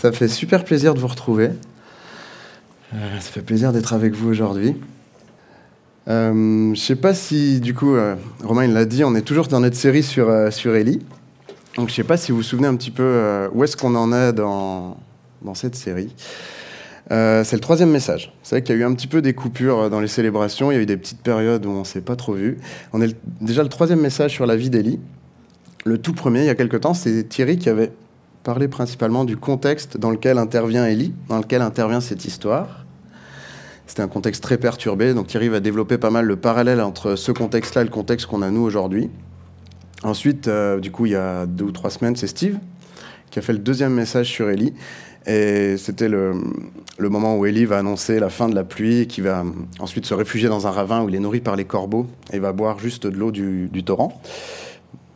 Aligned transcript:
Ça 0.00 0.12
fait 0.12 0.28
super 0.28 0.64
plaisir 0.64 0.94
de 0.94 0.98
vous 0.98 1.08
retrouver. 1.08 1.50
Euh, 2.94 3.20
ça 3.20 3.30
fait 3.30 3.42
plaisir 3.42 3.70
d'être 3.70 3.92
avec 3.92 4.14
vous 4.14 4.30
aujourd'hui. 4.30 4.74
Euh, 6.08 6.74
je 6.74 6.80
sais 6.80 6.96
pas 6.96 7.12
si, 7.12 7.60
du 7.60 7.74
coup, 7.74 7.94
euh, 7.94 8.16
Romain 8.42 8.66
l'a 8.66 8.86
dit, 8.86 9.04
on 9.04 9.14
est 9.14 9.20
toujours 9.20 9.48
dans 9.48 9.60
notre 9.60 9.76
série 9.76 10.02
sur, 10.02 10.50
sur 10.54 10.74
Ellie. 10.74 11.00
Donc 11.76 11.90
je 11.90 11.94
sais 11.96 12.02
pas 12.02 12.16
si 12.16 12.32
vous 12.32 12.38
vous 12.38 12.42
souvenez 12.42 12.66
un 12.66 12.76
petit 12.76 12.90
peu 12.90 13.50
où 13.52 13.62
est-ce 13.62 13.76
qu'on 13.76 13.94
en 13.94 14.10
est 14.14 14.32
dans, 14.32 14.96
dans 15.42 15.54
cette 15.54 15.76
série. 15.76 16.14
c'est 17.10 17.52
le 17.52 17.60
troisième 17.60 17.90
message. 17.90 18.32
C'est 18.42 18.54
vrai 18.54 18.62
qu'il 18.62 18.76
y 18.76 18.78
a 18.78 18.80
eu 18.80 18.84
un 18.86 18.94
petit 18.94 19.06
peu 19.06 19.20
des 19.20 19.34
coupures 19.34 19.90
dans 19.90 20.00
les 20.00 20.08
célébrations, 20.08 20.70
il 20.70 20.76
y 20.76 20.78
a 20.78 20.80
eu 20.80 20.86
des 20.86 20.96
petites 20.96 21.20
périodes 21.20 21.66
où 21.66 21.70
on 21.72 21.80
ne 21.80 21.84
s'est 21.84 22.00
pas 22.00 22.16
trop 22.16 22.32
vu. 22.32 22.56
On 22.94 23.02
est 23.02 23.14
déjà 23.42 23.62
le 23.62 23.68
troisième 23.68 24.00
message 24.00 24.30
sur 24.30 24.46
la 24.46 24.56
vie 24.56 24.70
d'Élie. 24.70 24.98
Le 25.84 25.98
tout 25.98 26.14
premier, 26.14 26.40
il 26.40 26.46
y 26.46 26.50
a 26.50 26.54
quelque 26.54 26.78
temps, 26.78 26.94
c'est 26.94 27.28
Thierry 27.28 27.58
qui 27.58 27.68
avait 27.68 27.92
parler 28.42 28.68
principalement 28.68 29.24
du 29.24 29.36
contexte 29.36 29.96
dans 29.96 30.10
lequel 30.10 30.38
intervient 30.38 30.86
Ellie, 30.86 31.12
dans 31.28 31.38
lequel 31.38 31.62
intervient 31.62 32.00
cette 32.00 32.24
histoire. 32.24 32.84
C'était 33.86 34.02
un 34.02 34.08
contexte 34.08 34.42
très 34.42 34.56
perturbé, 34.56 35.14
donc 35.14 35.26
Thierry 35.26 35.48
va 35.48 35.60
développer 35.60 35.98
pas 35.98 36.10
mal 36.10 36.24
le 36.24 36.36
parallèle 36.36 36.80
entre 36.80 37.16
ce 37.16 37.32
contexte-là 37.32 37.82
et 37.82 37.84
le 37.84 37.90
contexte 37.90 38.26
qu'on 38.26 38.42
a 38.42 38.50
nous 38.50 38.62
aujourd'hui. 38.62 39.10
Ensuite, 40.02 40.48
euh, 40.48 40.78
du 40.78 40.90
coup, 40.90 41.06
il 41.06 41.12
y 41.12 41.16
a 41.16 41.44
deux 41.46 41.64
ou 41.64 41.72
trois 41.72 41.90
semaines, 41.90 42.16
c'est 42.16 42.28
Steve 42.28 42.56
qui 43.30 43.38
a 43.38 43.42
fait 43.42 43.52
le 43.52 43.58
deuxième 43.58 43.94
message 43.94 44.28
sur 44.28 44.50
Ellie. 44.50 44.74
Et 45.26 45.76
c'était 45.76 46.08
le, 46.08 46.34
moment 46.98 47.36
où 47.36 47.46
Ellie 47.46 47.64
va 47.64 47.78
annoncer 47.78 48.18
la 48.18 48.30
fin 48.30 48.48
de 48.48 48.54
la 48.54 48.64
pluie, 48.64 49.06
qui 49.06 49.20
va 49.20 49.44
ensuite 49.78 50.06
se 50.06 50.14
réfugier 50.14 50.48
dans 50.48 50.66
un 50.66 50.70
ravin 50.70 51.04
où 51.04 51.08
il 51.08 51.14
est 51.14 51.20
nourri 51.20 51.40
par 51.40 51.56
les 51.56 51.64
corbeaux 51.64 52.06
et 52.32 52.38
va 52.38 52.52
boire 52.52 52.78
juste 52.78 53.06
de 53.06 53.16
l'eau 53.16 53.30
du 53.30 53.84
torrent 53.84 54.20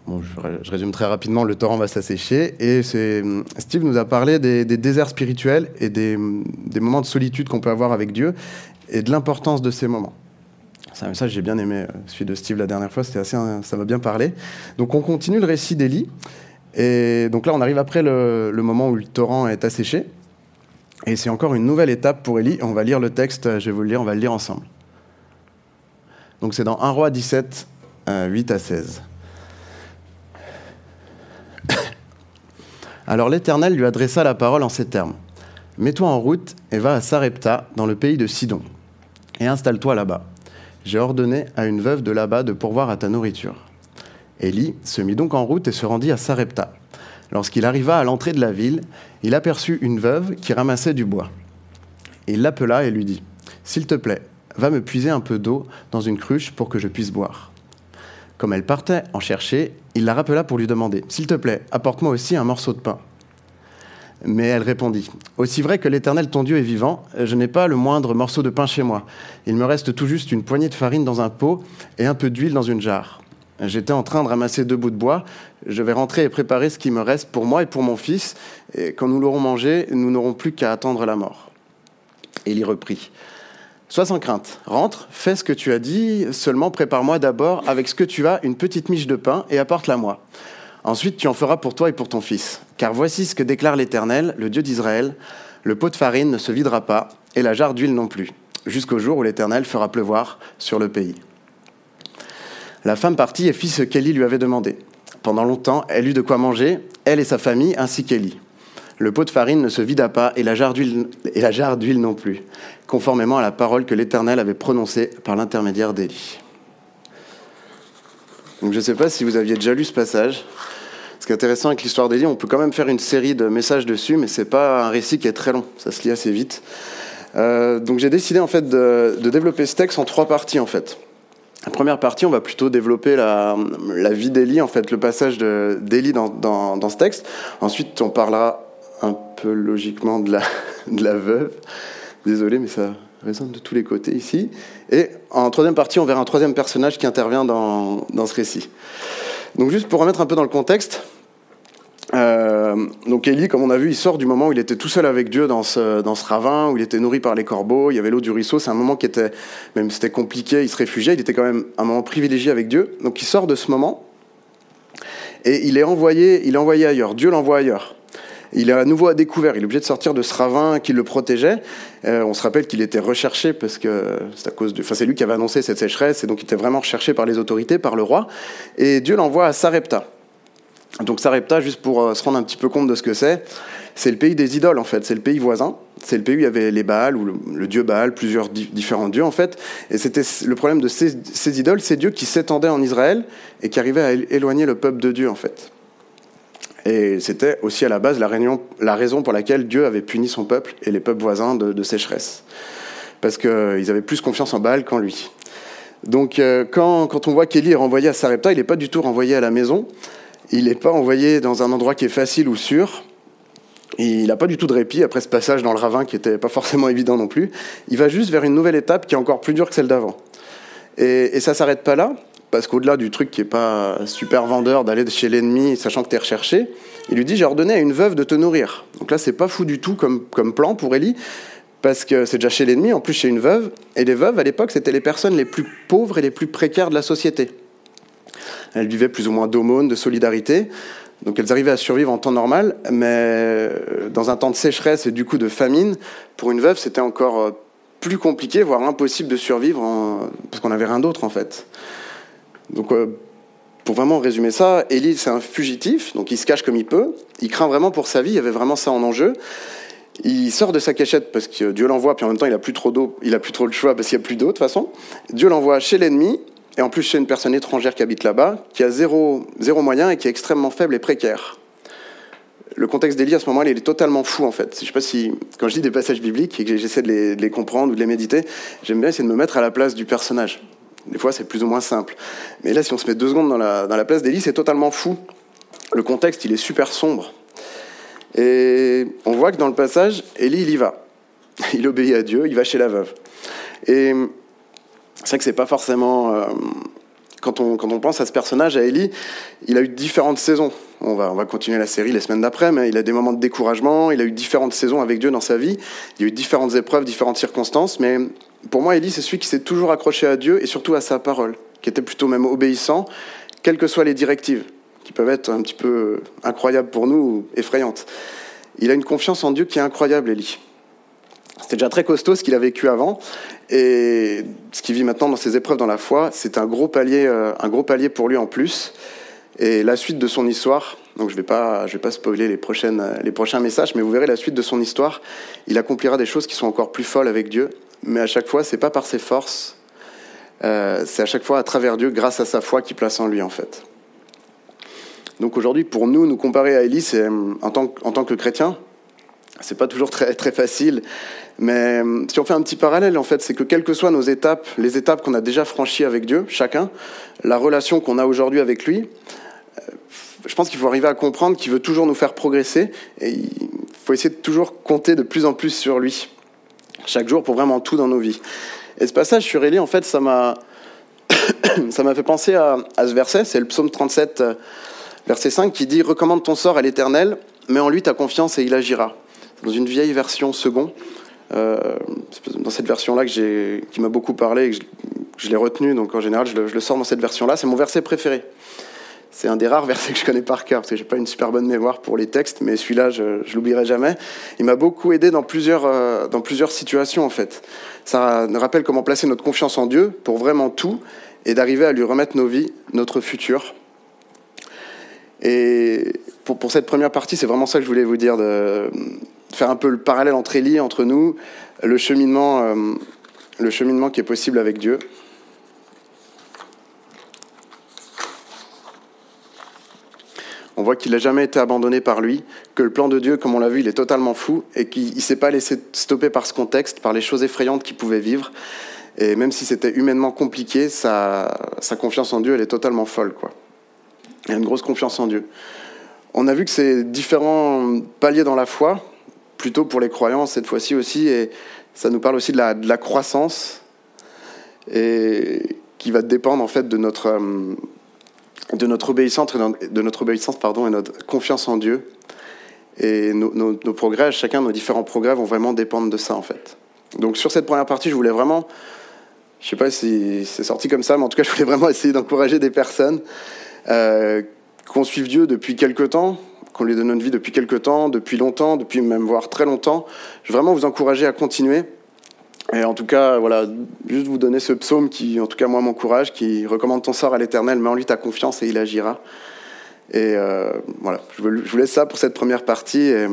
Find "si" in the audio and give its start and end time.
119.10-119.24, 275.00-275.32, 282.82-282.92, 352.28-352.40, 429.52-429.64, 459.90-460.44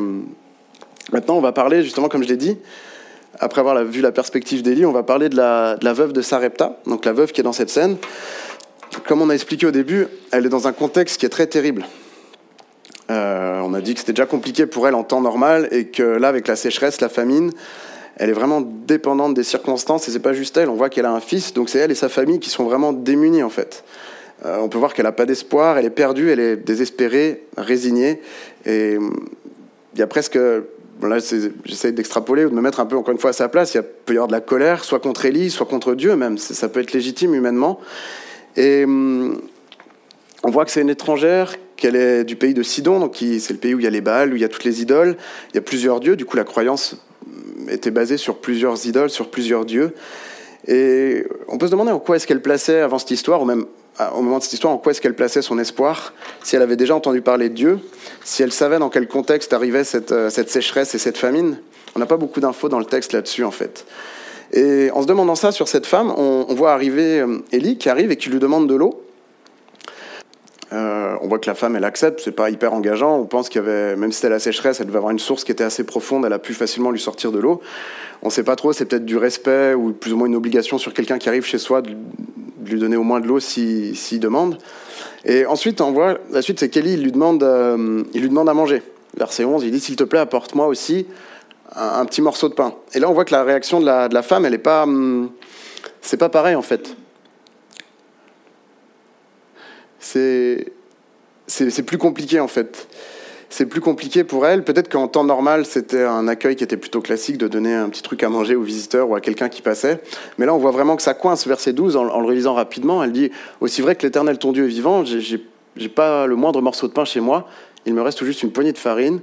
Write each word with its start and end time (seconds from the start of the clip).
maintenant, 1.11 1.37
on 1.37 1.41
va 1.41 1.53
parler, 1.53 1.81
justement, 1.81 2.09
comme 2.09 2.23
je 2.23 2.27
l'ai 2.27 2.37
dit, 2.37 2.57
après 3.39 3.61
avoir 3.61 3.83
vu 3.85 4.01
la 4.01 4.11
perspective 4.11 4.61
d'Élie, 4.61 4.85
on 4.85 4.91
va 4.91 5.03
parler 5.03 5.29
de 5.29 5.37
la, 5.37 5.77
de 5.77 5.85
la 5.85 5.93
veuve 5.93 6.11
de 6.11 6.21
Sarepta, 6.21 6.79
donc 6.85 7.05
la 7.05 7.13
veuve 7.13 7.31
qui 7.31 7.41
est 7.41 7.43
dans 7.43 7.53
cette 7.53 7.69
scène. 7.69 7.97
Comme 9.07 9.21
on 9.21 9.29
a 9.29 9.33
expliqué 9.33 9.65
au 9.65 9.71
début, 9.71 10.07
elle 10.31 10.45
est 10.45 10.49
dans 10.49 10.67
un 10.67 10.73
contexte 10.73 11.19
qui 11.19 11.25
est 11.25 11.29
très 11.29 11.47
terrible. 11.47 11.85
Euh, 13.11 13.59
on 13.61 13.73
a 13.73 13.81
dit 13.81 13.93
que 13.93 13.99
c'était 13.99 14.13
déjà 14.13 14.25
compliqué 14.25 14.65
pour 14.65 14.87
elle 14.87 14.95
en 14.95 15.03
temps 15.03 15.21
normal 15.21 15.67
et 15.71 15.85
que 15.85 16.03
là, 16.03 16.29
avec 16.29 16.47
la 16.47 16.55
sécheresse, 16.55 17.01
la 17.01 17.09
famine, 17.09 17.51
elle 18.15 18.29
est 18.29 18.33
vraiment 18.33 18.61
dépendante 18.61 19.33
des 19.33 19.43
circonstances 19.43 20.07
et 20.07 20.11
c'est 20.11 20.19
pas 20.19 20.33
juste 20.33 20.55
elle. 20.57 20.69
On 20.69 20.75
voit 20.75 20.89
qu'elle 20.89 21.05
a 21.05 21.11
un 21.11 21.19
fils, 21.19 21.53
donc 21.53 21.69
c'est 21.69 21.79
elle 21.79 21.91
et 21.91 21.95
sa 21.95 22.09
famille 22.09 22.39
qui 22.39 22.49
sont 22.49 22.63
vraiment 22.63 22.93
démunis 22.93 23.43
en 23.43 23.49
fait. 23.49 23.83
Euh, 24.45 24.57
on 24.59 24.69
peut 24.69 24.77
voir 24.77 24.93
qu'elle 24.93 25.05
n'a 25.05 25.11
pas 25.11 25.25
d'espoir, 25.25 25.77
elle 25.77 25.85
est 25.85 25.89
perdue, 25.89 26.31
elle 26.31 26.39
est 26.39 26.55
désespérée, 26.55 27.43
résignée. 27.57 28.21
Et 28.65 28.97
il 29.93 29.99
y 29.99 30.01
a 30.01 30.07
presque. 30.07 30.39
Là, 31.01 31.17
j'essaie 31.65 31.91
d'extrapoler 31.91 32.45
ou 32.45 32.49
de 32.49 32.53
me 32.53 32.61
mettre 32.61 32.79
un 32.79 32.85
peu 32.85 32.95
encore 32.95 33.11
une 33.11 33.17
fois 33.17 33.31
à 33.31 33.33
sa 33.33 33.49
place. 33.49 33.73
Il 33.73 33.81
peut 33.81 34.13
y 34.13 34.17
avoir 34.17 34.27
de 34.27 34.33
la 34.33 34.39
colère, 34.39 34.83
soit 34.83 34.99
contre 34.99 35.25
Élie, 35.25 35.49
soit 35.49 35.65
contre 35.65 35.95
Dieu 35.95 36.15
même. 36.15 36.37
Ça 36.37 36.69
peut 36.69 36.79
être 36.79 36.93
légitime 36.93 37.33
humainement. 37.33 37.79
Et 38.55 38.85
on 40.43 40.49
voit 40.49 40.65
que 40.65 40.71
c'est 40.71 40.81
une 40.81 40.89
étrangère, 40.89 41.55
qu'elle 41.81 41.95
est 41.95 42.23
du 42.23 42.35
pays 42.35 42.53
de 42.53 42.61
Sidon, 42.61 42.99
donc 42.99 43.17
c'est 43.17 43.49
le 43.49 43.57
pays 43.57 43.73
où 43.73 43.79
il 43.79 43.83
y 43.83 43.87
a 43.87 43.89
les 43.89 44.01
Baals, 44.01 44.31
où 44.31 44.35
il 44.35 44.41
y 44.41 44.45
a 44.45 44.49
toutes 44.49 44.63
les 44.63 44.81
idoles. 44.81 45.17
Il 45.51 45.55
y 45.55 45.57
a 45.57 45.61
plusieurs 45.61 45.99
dieux, 45.99 46.15
du 46.15 46.25
coup 46.25 46.37
la 46.37 46.43
croyance 46.43 46.95
était 47.67 47.91
basée 47.91 48.17
sur 48.17 48.37
plusieurs 48.37 48.85
idoles, 48.85 49.09
sur 49.09 49.29
plusieurs 49.31 49.65
dieux. 49.65 49.93
Et 50.67 51.25
on 51.47 51.57
peut 51.57 51.65
se 51.65 51.71
demander 51.71 51.91
en 51.91 51.99
quoi 51.99 52.17
est-ce 52.17 52.27
qu'elle 52.27 52.41
plaçait 52.41 52.79
avant 52.81 52.99
cette 52.99 53.11
histoire, 53.11 53.41
ou 53.41 53.45
même 53.45 53.65
au 54.15 54.21
moment 54.21 54.37
de 54.37 54.43
cette 54.43 54.53
histoire, 54.53 54.73
en 54.73 54.77
quoi 54.77 54.91
est-ce 54.91 55.01
qu'elle 55.01 55.15
plaçait 55.15 55.41
son 55.41 55.57
espoir, 55.57 56.13
si 56.43 56.55
elle 56.55 56.61
avait 56.61 56.75
déjà 56.75 56.95
entendu 56.95 57.21
parler 57.21 57.49
de 57.49 57.55
Dieu, 57.55 57.79
si 58.23 58.43
elle 58.43 58.51
savait 58.51 58.79
dans 58.79 58.89
quel 58.89 59.07
contexte 59.07 59.51
arrivait 59.51 59.83
cette, 59.83 60.11
euh, 60.11 60.29
sécheresse 60.29 60.93
et 60.93 60.99
cette 60.99 61.17
famine. 61.17 61.57
On 61.95 61.99
n'a 61.99 62.05
pas 62.05 62.17
beaucoup 62.17 62.39
d'infos 62.39 62.69
dans 62.69 62.79
le 62.79 62.85
texte 62.85 63.13
là-dessus, 63.13 63.43
en 63.43 63.51
fait. 63.51 63.85
Et 64.53 64.91
en 64.93 65.01
se 65.01 65.07
demandant 65.07 65.35
ça 65.35 65.51
sur 65.51 65.67
cette 65.67 65.87
femme, 65.87 66.13
on, 66.15 66.45
on 66.47 66.53
voit 66.53 66.73
arriver 66.73 67.25
Élie 67.51 67.77
qui 67.77 67.89
arrive 67.89 68.11
et 68.11 68.17
qui 68.17 68.29
lui 68.29 68.39
demande 68.39 68.69
de 68.69 68.75
l'eau. 68.75 69.03
Euh, 70.73 71.15
on 71.21 71.27
voit 71.27 71.39
que 71.39 71.49
la 71.49 71.55
femme, 71.55 71.75
elle 71.75 71.83
accepte, 71.83 72.21
c'est 72.23 72.31
pas 72.31 72.49
hyper 72.49 72.73
engageant. 72.73 73.17
On 73.17 73.25
pense 73.25 73.49
qu'il 73.49 73.61
y 73.61 73.63
avait, 73.63 73.95
même 73.95 74.11
si 74.11 74.17
c'était 74.17 74.29
la 74.29 74.39
sécheresse, 74.39 74.79
elle 74.79 74.87
devait 74.87 74.97
avoir 74.97 75.11
une 75.11 75.19
source 75.19 75.43
qui 75.43 75.51
était 75.51 75.63
assez 75.63 75.83
profonde, 75.83 76.25
elle 76.25 76.33
a 76.33 76.39
pu 76.39 76.53
facilement 76.53 76.91
lui 76.91 76.99
sortir 76.99 77.31
de 77.31 77.39
l'eau. 77.39 77.61
On 78.21 78.29
sait 78.29 78.43
pas 78.43 78.55
trop, 78.55 78.71
c'est 78.71 78.85
peut-être 78.85 79.05
du 79.05 79.17
respect 79.17 79.73
ou 79.73 79.91
plus 79.91 80.13
ou 80.13 80.17
moins 80.17 80.27
une 80.27 80.35
obligation 80.35 80.77
sur 80.77 80.93
quelqu'un 80.93 81.17
qui 81.17 81.27
arrive 81.27 81.43
chez 81.43 81.57
soi 81.57 81.81
de, 81.81 81.91
lui 82.65 82.79
donner 82.79 82.95
au 82.95 83.03
moins 83.03 83.19
de 83.19 83.27
l'eau 83.27 83.39
s'il 83.39 84.19
demande. 84.19 84.57
Et 85.25 85.45
ensuite, 85.45 85.81
on 85.81 85.91
voit, 85.91 86.19
la 86.31 86.41
suite, 86.41 86.59
c'est 86.59 86.69
Kelly, 86.69 86.93
il 86.93 87.03
lui, 87.03 87.11
demande, 87.11 87.43
euh, 87.43 88.03
il 88.13 88.21
lui 88.21 88.29
demande 88.29 88.47
à 88.47 88.53
manger. 88.53 88.81
Verset 89.17 89.43
11, 89.43 89.63
il 89.63 89.71
dit 89.71 89.79
S'il 89.79 89.97
te 89.97 90.03
plaît, 90.03 90.19
apporte-moi 90.19 90.67
aussi 90.67 91.05
un, 91.75 92.05
petit 92.05 92.21
morceau 92.21 92.47
de 92.47 92.53
pain. 92.53 92.73
Et 92.93 92.99
là, 92.99 93.09
on 93.09 93.13
voit 93.13 93.25
que 93.25 93.33
la 93.33 93.43
réaction 93.43 93.79
de 93.79 93.85
la, 93.85 94.07
de 94.07 94.13
la 94.13 94.23
femme, 94.23 94.45
elle 94.45 94.53
est 94.53 94.57
pas. 94.57 94.83
Hum, 94.83 95.31
c'est 96.01 96.17
pas 96.17 96.29
pareil 96.29 96.55
en 96.55 96.61
fait. 96.61 96.95
C'est 100.01 101.85
plus 101.85 101.97
compliqué 101.97 102.39
en 102.39 102.47
fait. 102.47 102.87
C'est 103.49 103.65
plus 103.65 103.81
compliqué 103.81 104.23
pour 104.23 104.45
elle. 104.45 104.63
Peut-être 104.63 104.89
qu'en 104.89 105.09
temps 105.09 105.25
normal, 105.25 105.65
c'était 105.65 106.03
un 106.03 106.29
accueil 106.29 106.55
qui 106.55 106.63
était 106.63 106.77
plutôt 106.77 107.01
classique 107.01 107.37
de 107.37 107.49
donner 107.49 107.73
un 107.73 107.89
petit 107.89 108.01
truc 108.01 108.23
à 108.23 108.29
manger 108.29 108.55
aux 108.55 108.61
visiteurs 108.61 109.09
ou 109.09 109.15
à 109.15 109.19
quelqu'un 109.19 109.49
qui 109.49 109.61
passait. 109.61 110.01
Mais 110.37 110.45
là, 110.45 110.53
on 110.53 110.57
voit 110.57 110.71
vraiment 110.71 110.95
que 110.95 111.01
ça 111.01 111.13
coince. 111.13 111.45
Verset 111.45 111.73
12, 111.73 111.97
en, 111.97 112.03
le 112.05 112.25
relisant 112.25 112.53
rapidement, 112.53 113.03
elle 113.03 113.11
dit 113.11 113.29
Aussi 113.59 113.81
vrai 113.81 113.95
que 113.95 114.03
l'Éternel 114.03 114.37
ton 114.37 114.53
Dieu 114.53 114.63
est 114.63 114.69
vivant, 114.69 115.03
j'ai 115.03 115.89
pas 115.89 116.27
le 116.27 116.35
moindre 116.37 116.61
morceau 116.61 116.87
de 116.87 116.93
pain 116.93 117.03
chez 117.03 117.19
moi. 117.19 117.45
Il 117.85 117.93
me 117.93 118.01
reste 118.01 118.19
tout 118.19 118.25
juste 118.25 118.41
une 118.41 118.53
poignée 118.53 118.71
de 118.71 118.77
farine 118.77 119.19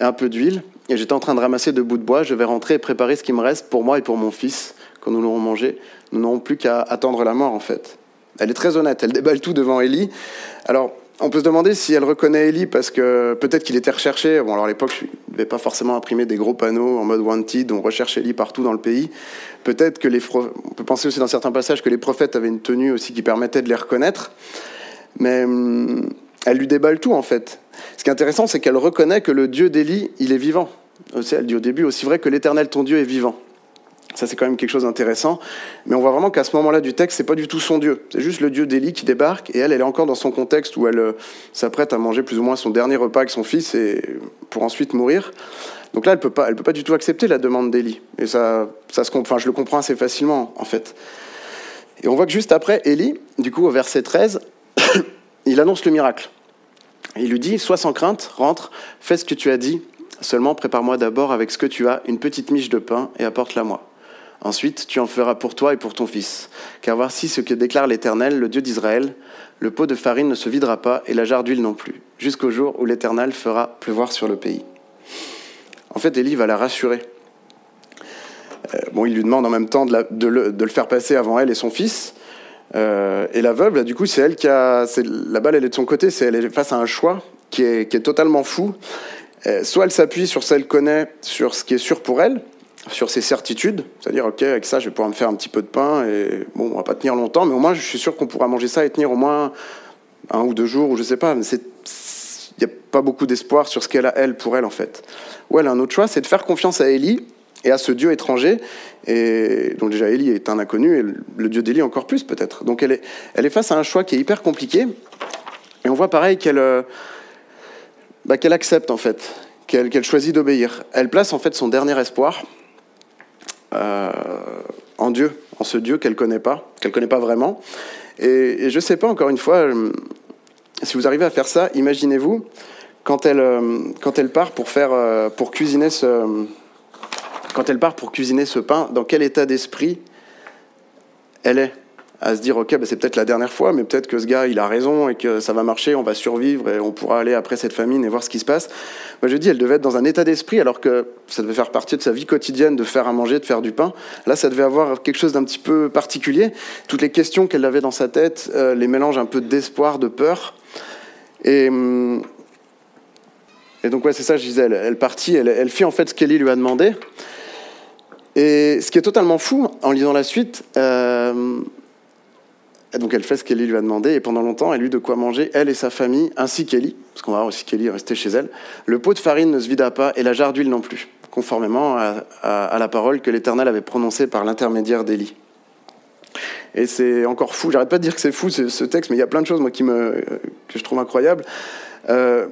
et 0.00 0.04
un 0.04 0.12
peu 0.12 0.30
d'huile. 0.30 0.62
Et 0.88 0.96
j'étais 0.96 1.12
en 1.12 1.20
train 1.20 1.34
de 1.34 1.40
ramasser 1.40 1.72
deux 1.72 1.82
bouts 1.82 1.98
de 1.98 2.02
bois. 2.02 2.22
Je 2.22 2.34
vais 2.34 2.44
rentrer 2.44 2.74
et 2.74 2.78
préparer 2.78 3.16
ce 3.16 3.22
qui 3.22 3.34
me 3.34 3.42
reste 3.42 3.68
pour 3.68 3.84
moi 3.84 3.98
et 3.98 4.02
pour 4.02 4.16
mon 4.16 4.30
fils. 4.30 4.74
Quand 5.02 5.10
nous 5.10 5.20
l'aurons 5.20 5.40
mangé, 5.40 5.78
nous 6.12 6.20
n'aurons 6.20 6.40
plus 6.40 6.56
qu'à 6.56 6.80
attendre 6.80 7.22
la 7.22 7.34
mort 7.34 7.52
en 7.52 7.60
fait. 7.60 7.97
Elle 8.38 8.50
est 8.50 8.54
très 8.54 8.76
honnête, 8.76 9.02
elle 9.02 9.12
déballe 9.12 9.40
tout 9.40 9.52
devant 9.52 9.80
Ellie. 9.80 10.10
Alors, 10.66 10.92
on 11.20 11.30
peut 11.30 11.40
se 11.40 11.44
demander 11.44 11.74
si 11.74 11.94
elle 11.94 12.04
reconnaît 12.04 12.48
Ellie 12.48 12.66
parce 12.66 12.90
que 12.90 13.34
peut-être 13.34 13.64
qu'il 13.64 13.74
était 13.74 13.90
recherché. 13.90 14.40
Bon, 14.40 14.52
alors 14.52 14.66
à 14.66 14.68
l'époque, 14.68 14.92
je 15.00 15.04
ne 15.04 15.32
devais 15.32 15.46
pas 15.46 15.58
forcément 15.58 15.96
imprimer 15.96 16.26
des 16.26 16.36
gros 16.36 16.54
panneaux 16.54 16.98
en 16.98 17.04
mode 17.04 17.20
wanted, 17.20 17.72
on 17.72 17.80
recherche 17.80 18.16
Ellie 18.18 18.34
partout 18.34 18.62
dans 18.62 18.72
le 18.72 18.78
pays. 18.78 19.10
Peut-être 19.64 19.98
que 19.98 20.06
les. 20.06 20.20
On 20.32 20.74
peut 20.74 20.84
penser 20.84 21.08
aussi 21.08 21.18
dans 21.18 21.26
certains 21.26 21.50
passages 21.50 21.82
que 21.82 21.88
les 21.88 21.98
prophètes 21.98 22.36
avaient 22.36 22.48
une 22.48 22.60
tenue 22.60 22.92
aussi 22.92 23.12
qui 23.12 23.22
permettait 23.22 23.62
de 23.62 23.68
les 23.68 23.74
reconnaître. 23.74 24.30
Mais 25.18 25.42
hum, 25.42 26.08
elle 26.46 26.58
lui 26.58 26.68
déballe 26.68 27.00
tout 27.00 27.14
en 27.14 27.22
fait. 27.22 27.58
Ce 27.96 28.04
qui 28.04 28.10
est 28.10 28.12
intéressant, 28.12 28.46
c'est 28.46 28.60
qu'elle 28.60 28.76
reconnaît 28.76 29.20
que 29.20 29.32
le 29.32 29.48
Dieu 29.48 29.70
d'Élie, 29.70 30.10
il 30.20 30.32
est 30.32 30.38
vivant. 30.38 30.68
Elle 31.32 31.46
dit 31.46 31.56
au 31.56 31.60
début 31.60 31.84
aussi 31.84 32.04
vrai 32.04 32.18
que 32.18 32.28
l'Éternel, 32.28 32.68
ton 32.68 32.84
Dieu, 32.84 32.98
est 32.98 33.04
vivant. 33.04 33.36
Ça, 34.18 34.26
c'est 34.26 34.34
quand 34.34 34.46
même 34.46 34.56
quelque 34.56 34.70
chose 34.70 34.82
d'intéressant. 34.82 35.38
Mais 35.86 35.94
on 35.94 36.00
voit 36.00 36.10
vraiment 36.10 36.32
qu'à 36.32 36.42
ce 36.42 36.56
moment-là 36.56 36.80
du 36.80 36.92
texte, 36.92 37.16
c'est 37.16 37.22
pas 37.22 37.36
du 37.36 37.46
tout 37.46 37.60
son 37.60 37.78
Dieu. 37.78 38.02
C'est 38.10 38.20
juste 38.20 38.40
le 38.40 38.50
Dieu 38.50 38.66
d'Élie 38.66 38.92
qui 38.92 39.04
débarque. 39.04 39.54
Et 39.54 39.58
elle, 39.60 39.72
elle 39.72 39.80
est 39.80 39.84
encore 39.84 40.06
dans 40.06 40.16
son 40.16 40.32
contexte 40.32 40.76
où 40.76 40.88
elle 40.88 40.98
euh, 40.98 41.12
s'apprête 41.52 41.92
à 41.92 41.98
manger 41.98 42.24
plus 42.24 42.36
ou 42.36 42.42
moins 42.42 42.56
son 42.56 42.70
dernier 42.70 42.96
repas 42.96 43.20
avec 43.20 43.30
son 43.30 43.44
fils 43.44 43.76
et 43.76 44.02
pour 44.50 44.64
ensuite 44.64 44.92
mourir. 44.92 45.30
Donc 45.94 46.04
là, 46.04 46.14
elle 46.14 46.18
peut 46.18 46.30
pas, 46.30 46.48
elle 46.48 46.56
peut 46.56 46.64
pas 46.64 46.72
du 46.72 46.82
tout 46.82 46.94
accepter 46.94 47.28
la 47.28 47.38
demande 47.38 47.70
d'Élie. 47.70 48.00
Et 48.18 48.26
ça, 48.26 48.68
ça 48.90 49.04
se, 49.04 49.16
enfin, 49.16 49.38
je 49.38 49.46
le 49.46 49.52
comprends 49.52 49.78
assez 49.78 49.94
facilement, 49.94 50.52
en 50.56 50.64
fait. 50.64 50.96
Et 52.02 52.08
on 52.08 52.16
voit 52.16 52.26
que 52.26 52.32
juste 52.32 52.50
après, 52.50 52.82
Élie, 52.86 53.14
du 53.38 53.52
coup, 53.52 53.68
au 53.68 53.70
verset 53.70 54.02
13, 54.02 54.40
il 55.46 55.60
annonce 55.60 55.84
le 55.84 55.92
miracle. 55.92 56.28
Il 57.14 57.30
lui 57.30 57.38
dit 57.38 57.60
Sois 57.60 57.76
sans 57.76 57.92
crainte, 57.92 58.32
rentre, 58.34 58.72
fais 58.98 59.16
ce 59.16 59.24
que 59.24 59.36
tu 59.36 59.52
as 59.52 59.58
dit. 59.58 59.80
Seulement, 60.20 60.56
prépare-moi 60.56 60.96
d'abord 60.96 61.30
avec 61.30 61.52
ce 61.52 61.58
que 61.58 61.66
tu 61.66 61.86
as, 61.86 62.02
une 62.08 62.18
petite 62.18 62.50
miche 62.50 62.68
de 62.68 62.78
pain, 62.78 63.10
et 63.20 63.24
apporte-la 63.24 63.62
moi. 63.62 63.87
Ensuite, 64.40 64.86
tu 64.86 65.00
en 65.00 65.06
feras 65.06 65.34
pour 65.34 65.54
toi 65.54 65.72
et 65.72 65.76
pour 65.76 65.94
ton 65.94 66.06
fils. 66.06 66.48
Car 66.80 66.96
voici 66.96 67.28
ce 67.28 67.40
que 67.40 67.54
déclare 67.54 67.86
l'Éternel, 67.86 68.38
le 68.38 68.48
Dieu 68.48 68.62
d'Israël. 68.62 69.14
Le 69.60 69.70
pot 69.72 69.86
de 69.86 69.96
farine 69.96 70.28
ne 70.28 70.36
se 70.36 70.48
videra 70.48 70.80
pas 70.80 71.02
et 71.06 71.14
la 71.14 71.24
jarre 71.24 71.42
d'huile 71.42 71.62
non 71.62 71.74
plus, 71.74 72.00
jusqu'au 72.18 72.50
jour 72.50 72.78
où 72.78 72.84
l'Éternel 72.84 73.32
fera 73.32 73.78
pleuvoir 73.80 74.12
sur 74.12 74.28
le 74.28 74.36
pays. 74.36 74.64
En 75.90 75.98
fait, 75.98 76.16
Élie 76.16 76.36
va 76.36 76.46
la 76.46 76.56
rassurer. 76.56 77.02
Euh, 78.74 78.78
bon, 78.92 79.06
il 79.06 79.14
lui 79.14 79.24
demande 79.24 79.46
en 79.46 79.50
même 79.50 79.68
temps 79.68 79.86
de, 79.86 80.26
le, 80.26 80.66
faire 80.68 80.86
passer 80.86 81.16
avant 81.16 81.38
elle 81.40 81.50
et 81.50 81.54
son 81.54 81.70
fils. 81.70 82.14
Euh, 82.76 83.26
et 83.32 83.42
la 83.42 83.52
veuve, 83.52 83.76
là, 83.76 83.82
du 83.82 83.94
coup, 83.94 84.06
c'est 84.06 84.20
elle 84.20 84.36
qui 84.36 84.46
a. 84.46 84.86
La 85.02 85.40
balle, 85.40 85.56
elle 85.56 85.64
est 85.64 85.70
de 85.70 85.74
son 85.74 85.86
côté, 85.86 86.10
c'est 86.10 86.26
elle 86.26 86.36
est 86.36 86.50
face 86.50 86.72
à 86.72 86.76
un 86.76 86.86
choix 86.86 87.22
qui 87.50 87.62
est, 87.62 88.04
totalement 88.04 88.44
fou. 88.44 88.74
Euh, 89.46 89.64
soit 89.64 89.84
elle 89.84 89.90
s'appuie 89.90 90.26
sur 90.26 90.42
ce 90.42 90.54
qu'elle 90.54 90.66
connaît, 90.66 91.10
sur 91.22 91.54
ce 91.54 91.64
qui 91.64 91.74
est 91.74 91.78
sûr 91.78 92.02
pour 92.02 92.20
elle, 92.20 92.42
sur 92.86 93.10
ses 93.10 93.20
certitudes, 93.20 93.84
c'est-à-dire 94.00 94.26
ok 94.26 94.42
avec 94.42 94.64
ça 94.64 94.78
je 94.78 94.86
vais 94.86 94.90
pouvoir 94.90 95.08
me 95.08 95.14
faire 95.14 95.28
un 95.28 95.34
petit 95.34 95.48
peu 95.48 95.62
de 95.62 95.66
pain 95.66 96.06
et 96.06 96.46
bon 96.54 96.70
on 96.72 96.76
va 96.76 96.84
pas 96.84 96.94
tenir 96.94 97.14
longtemps, 97.14 97.44
mais 97.44 97.54
au 97.54 97.58
moins 97.58 97.74
je 97.74 97.80
suis 97.80 97.98
sûr 97.98 98.16
qu'on 98.16 98.26
pourra 98.26 98.48
manger 98.48 98.68
ça 98.68 98.84
et 98.84 98.90
tenir 98.90 99.10
au 99.10 99.16
moins 99.16 99.52
un 100.30 100.40
ou 100.40 100.54
deux 100.54 100.66
jours 100.66 100.90
ou 100.90 100.96
je 100.96 101.02
sais 101.02 101.16
pas. 101.16 101.34
Mais 101.34 101.44
il 101.44 102.66
n'y 102.66 102.72
a 102.72 102.74
pas 102.90 103.02
beaucoup 103.02 103.26
d'espoir 103.26 103.68
sur 103.68 103.82
ce 103.82 103.88
qu'elle 103.88 104.06
a 104.06 104.12
elle 104.16 104.36
pour 104.36 104.56
elle 104.56 104.64
en 104.64 104.70
fait. 104.70 105.02
Ou 105.50 105.58
elle 105.58 105.66
a 105.66 105.72
un 105.72 105.78
autre 105.80 105.92
choix, 105.92 106.06
c'est 106.06 106.20
de 106.20 106.26
faire 106.26 106.44
confiance 106.44 106.80
à 106.80 106.90
Élie 106.90 107.26
et 107.64 107.70
à 107.70 107.78
ce 107.78 107.92
Dieu 107.92 108.12
étranger. 108.12 108.58
Et 109.06 109.74
donc 109.78 109.90
déjà 109.90 110.08
Élie 110.08 110.30
est 110.30 110.48
un 110.48 110.58
inconnu 110.58 110.98
et 110.98 111.04
le 111.36 111.48
Dieu 111.48 111.62
d'Élie 111.62 111.82
encore 111.82 112.06
plus 112.06 112.24
peut-être. 112.24 112.64
Donc 112.64 112.82
elle 112.82 112.92
est, 112.92 113.02
elle 113.34 113.44
est 113.44 113.50
face 113.50 113.72
à 113.72 113.78
un 113.78 113.82
choix 113.82 114.04
qui 114.04 114.14
est 114.14 114.18
hyper 114.18 114.42
compliqué. 114.42 114.86
Et 115.84 115.88
on 115.88 115.94
voit 115.94 116.10
pareil 116.10 116.38
qu'elle 116.38 116.58
euh, 116.58 116.82
bah, 118.24 118.36
qu'elle 118.36 118.52
accepte 118.52 118.90
en 118.90 118.96
fait, 118.96 119.34
qu'elle 119.66 120.04
choisit 120.04 120.34
d'obéir. 120.34 120.84
Elle 120.92 121.08
place 121.08 121.32
en 121.32 121.38
fait 121.38 121.54
son 121.54 121.68
dernier 121.68 121.98
espoir 121.98 122.44
euh, 123.74 124.10
en 124.98 125.10
Dieu, 125.10 125.40
en 125.58 125.64
ce 125.64 125.78
Dieu 125.78 125.98
qu'elle 125.98 126.16
connaît 126.16 126.38
pas, 126.38 126.70
qu'elle 126.80 126.92
connaît 126.92 127.06
pas 127.06 127.18
vraiment. 127.18 127.60
Et, 128.18 128.70
je 128.70 128.74
ne 128.74 128.80
sais 128.80 128.96
pas, 128.96 129.08
encore 129.08 129.28
une 129.28 129.38
fois, 129.38 129.56
euh, 129.56 129.92
si 130.82 130.96
vous 130.96 131.06
arrivez 131.06 131.24
à 131.24 131.30
faire 131.30 131.46
ça, 131.46 131.70
imaginez-vous 131.74 132.46
quand 133.04 133.26
elle, 133.26 133.40
euh, 133.40 133.78
quand 134.00 134.18
elle 134.18 134.30
part 134.30 134.52
pour 134.52 134.68
faire, 134.68 134.90
pour 135.36 135.50
cuisiner 135.50 135.90
ce, 135.90 136.46
quand 137.54 137.68
elle 137.70 137.78
part 137.78 137.94
pour 137.94 138.12
cuisiner 138.12 138.44
ce 138.44 138.58
pain, 138.58 138.88
dans 138.92 139.04
quel 139.04 139.22
état 139.22 139.46
d'esprit 139.46 139.98
elle 141.42 141.58
est? 141.58 141.72
À 142.20 142.34
se 142.34 142.40
dire 142.40 142.56
ok 142.56 142.76
bah, 142.76 142.84
c'est 142.84 142.96
peut-être 142.96 143.16
la 143.16 143.24
dernière 143.24 143.52
fois 143.52 143.72
mais 143.72 143.84
peut-être 143.84 144.08
que 144.08 144.18
ce 144.18 144.26
gars 144.26 144.46
il 144.46 144.58
a 144.58 144.66
raison 144.66 145.08
et 145.08 145.14
que 145.14 145.38
ça 145.38 145.52
va 145.52 145.62
marcher 145.62 145.94
on 145.94 146.02
va 146.02 146.14
survivre 146.14 146.68
et 146.68 146.80
on 146.80 146.90
pourra 146.90 147.20
aller 147.20 147.34
après 147.34 147.56
cette 147.56 147.72
famine 147.72 148.04
et 148.04 148.08
voir 148.08 148.22
ce 148.22 148.30
qui 148.30 148.40
se 148.40 148.44
passe. 148.44 148.68
Moi 149.22 149.30
je 149.30 149.36
dis 149.36 149.48
elle 149.48 149.58
devait 149.58 149.76
être 149.76 149.82
dans 149.82 149.96
un 149.96 150.04
état 150.04 150.24
d'esprit 150.24 150.60
alors 150.60 150.80
que 150.80 151.06
ça 151.28 151.42
devait 151.42 151.54
faire 151.54 151.70
partie 151.70 151.96
de 151.96 152.02
sa 152.02 152.10
vie 152.10 152.26
quotidienne 152.26 152.74
de 152.74 152.84
faire 152.84 153.06
à 153.06 153.12
manger 153.12 153.38
de 153.38 153.44
faire 153.44 153.62
du 153.62 153.72
pain. 153.72 153.92
Là 154.26 154.34
ça 154.34 154.48
devait 154.48 154.64
avoir 154.64 155.02
quelque 155.02 155.18
chose 155.18 155.32
d'un 155.32 155.44
petit 155.44 155.58
peu 155.58 155.88
particulier. 155.88 156.52
Toutes 156.88 157.02
les 157.02 157.10
questions 157.10 157.46
qu'elle 157.46 157.64
avait 157.64 157.80
dans 157.80 157.92
sa 157.92 158.08
tête 158.08 158.50
euh, 158.54 158.74
les 158.74 158.88
mélanges 158.88 159.18
un 159.18 159.26
peu 159.26 159.40
d'espoir 159.40 160.00
de 160.00 160.08
peur. 160.08 160.54
Et 161.44 161.68
hum, 161.68 162.22
et 163.84 163.90
donc 163.90 164.04
ouais 164.04 164.12
c'est 164.12 164.24
ça 164.24 164.36
je 164.36 164.42
disais 164.42 164.62
elle, 164.62 164.98
partit 164.98 165.36
elle, 165.36 165.70
fit 165.70 165.84
en 165.84 165.92
fait 165.92 166.08
ce 166.08 166.14
qu'Elie 166.14 166.38
lui 166.38 166.50
a 166.50 166.56
demandé. 166.56 166.94
Et 168.34 168.80
ce 168.80 168.90
qui 168.90 168.98
est 168.98 169.02
totalement 169.02 169.38
fou 169.38 169.68
en 169.82 169.92
lisant 169.92 170.12
la 170.12 170.24
suite 170.24 170.64
euh, 170.76 171.60
et 172.94 172.98
donc 172.98 173.12
elle 173.12 173.22
fait 173.22 173.36
ce 173.36 173.44
qu'Ellie 173.44 173.66
lui 173.66 173.76
a 173.76 173.80
demandé, 173.80 174.14
et 174.14 174.20
pendant 174.20 174.42
longtemps, 174.42 174.72
elle 174.72 174.82
eut 174.82 174.88
de 174.88 174.98
quoi 174.98 175.16
manger, 175.16 175.50
elle 175.52 175.68
et 175.68 175.74
sa 175.74 175.90
famille, 175.90 176.30
ainsi 176.36 176.64
qu'Ellie, 176.64 176.96
parce 177.12 177.22
qu'on 177.22 177.32
va 177.32 177.38
voir 177.38 177.48
aussi 177.48 177.64
qu'Ellie 177.64 177.86
est 177.86 177.90
restée 177.90 178.14
chez 178.14 178.30
elle. 178.30 178.48
Le 178.86 178.98
pot 178.98 179.12
de 179.12 179.18
farine 179.18 179.50
ne 179.50 179.60
se 179.60 179.68
vida 179.68 179.90
pas, 179.90 180.12
et 180.16 180.22
la 180.22 180.32
jarre 180.32 180.52
d'huile 180.52 180.70
non 180.70 180.80
plus, 180.80 181.08
conformément 181.30 181.96
à, 181.98 182.78
la 182.78 182.88
parole 182.88 183.20
que 183.20 183.30
l'Éternel 183.30 183.68
avait 183.68 183.82
prononcée 183.82 184.26
par 184.26 184.44
l'intermédiaire 184.44 185.04
d'Élie. 185.04 185.34
Et 186.74 186.86
c'est 186.86 187.26
encore 187.26 187.54
fou, 187.54 187.70
j'arrête 187.70 187.88
pas 187.88 187.98
de 187.98 188.02
dire 188.02 188.14
que 188.14 188.20
c'est 188.20 188.32
fou 188.32 188.48
ce, 188.48 188.84
texte, 188.84 189.10
mais 189.10 189.16
il 189.16 189.20
y 189.20 189.22
a 189.22 189.26
plein 189.26 189.42
de 189.42 189.46
choses 189.46 189.60
moi, 189.60 189.70
qui 189.70 189.82
me, 189.82 190.24
que 190.68 190.78
je 190.78 190.84
trouve 190.84 190.98
incroyables. 190.98 191.44
Euh, 192.08 192.46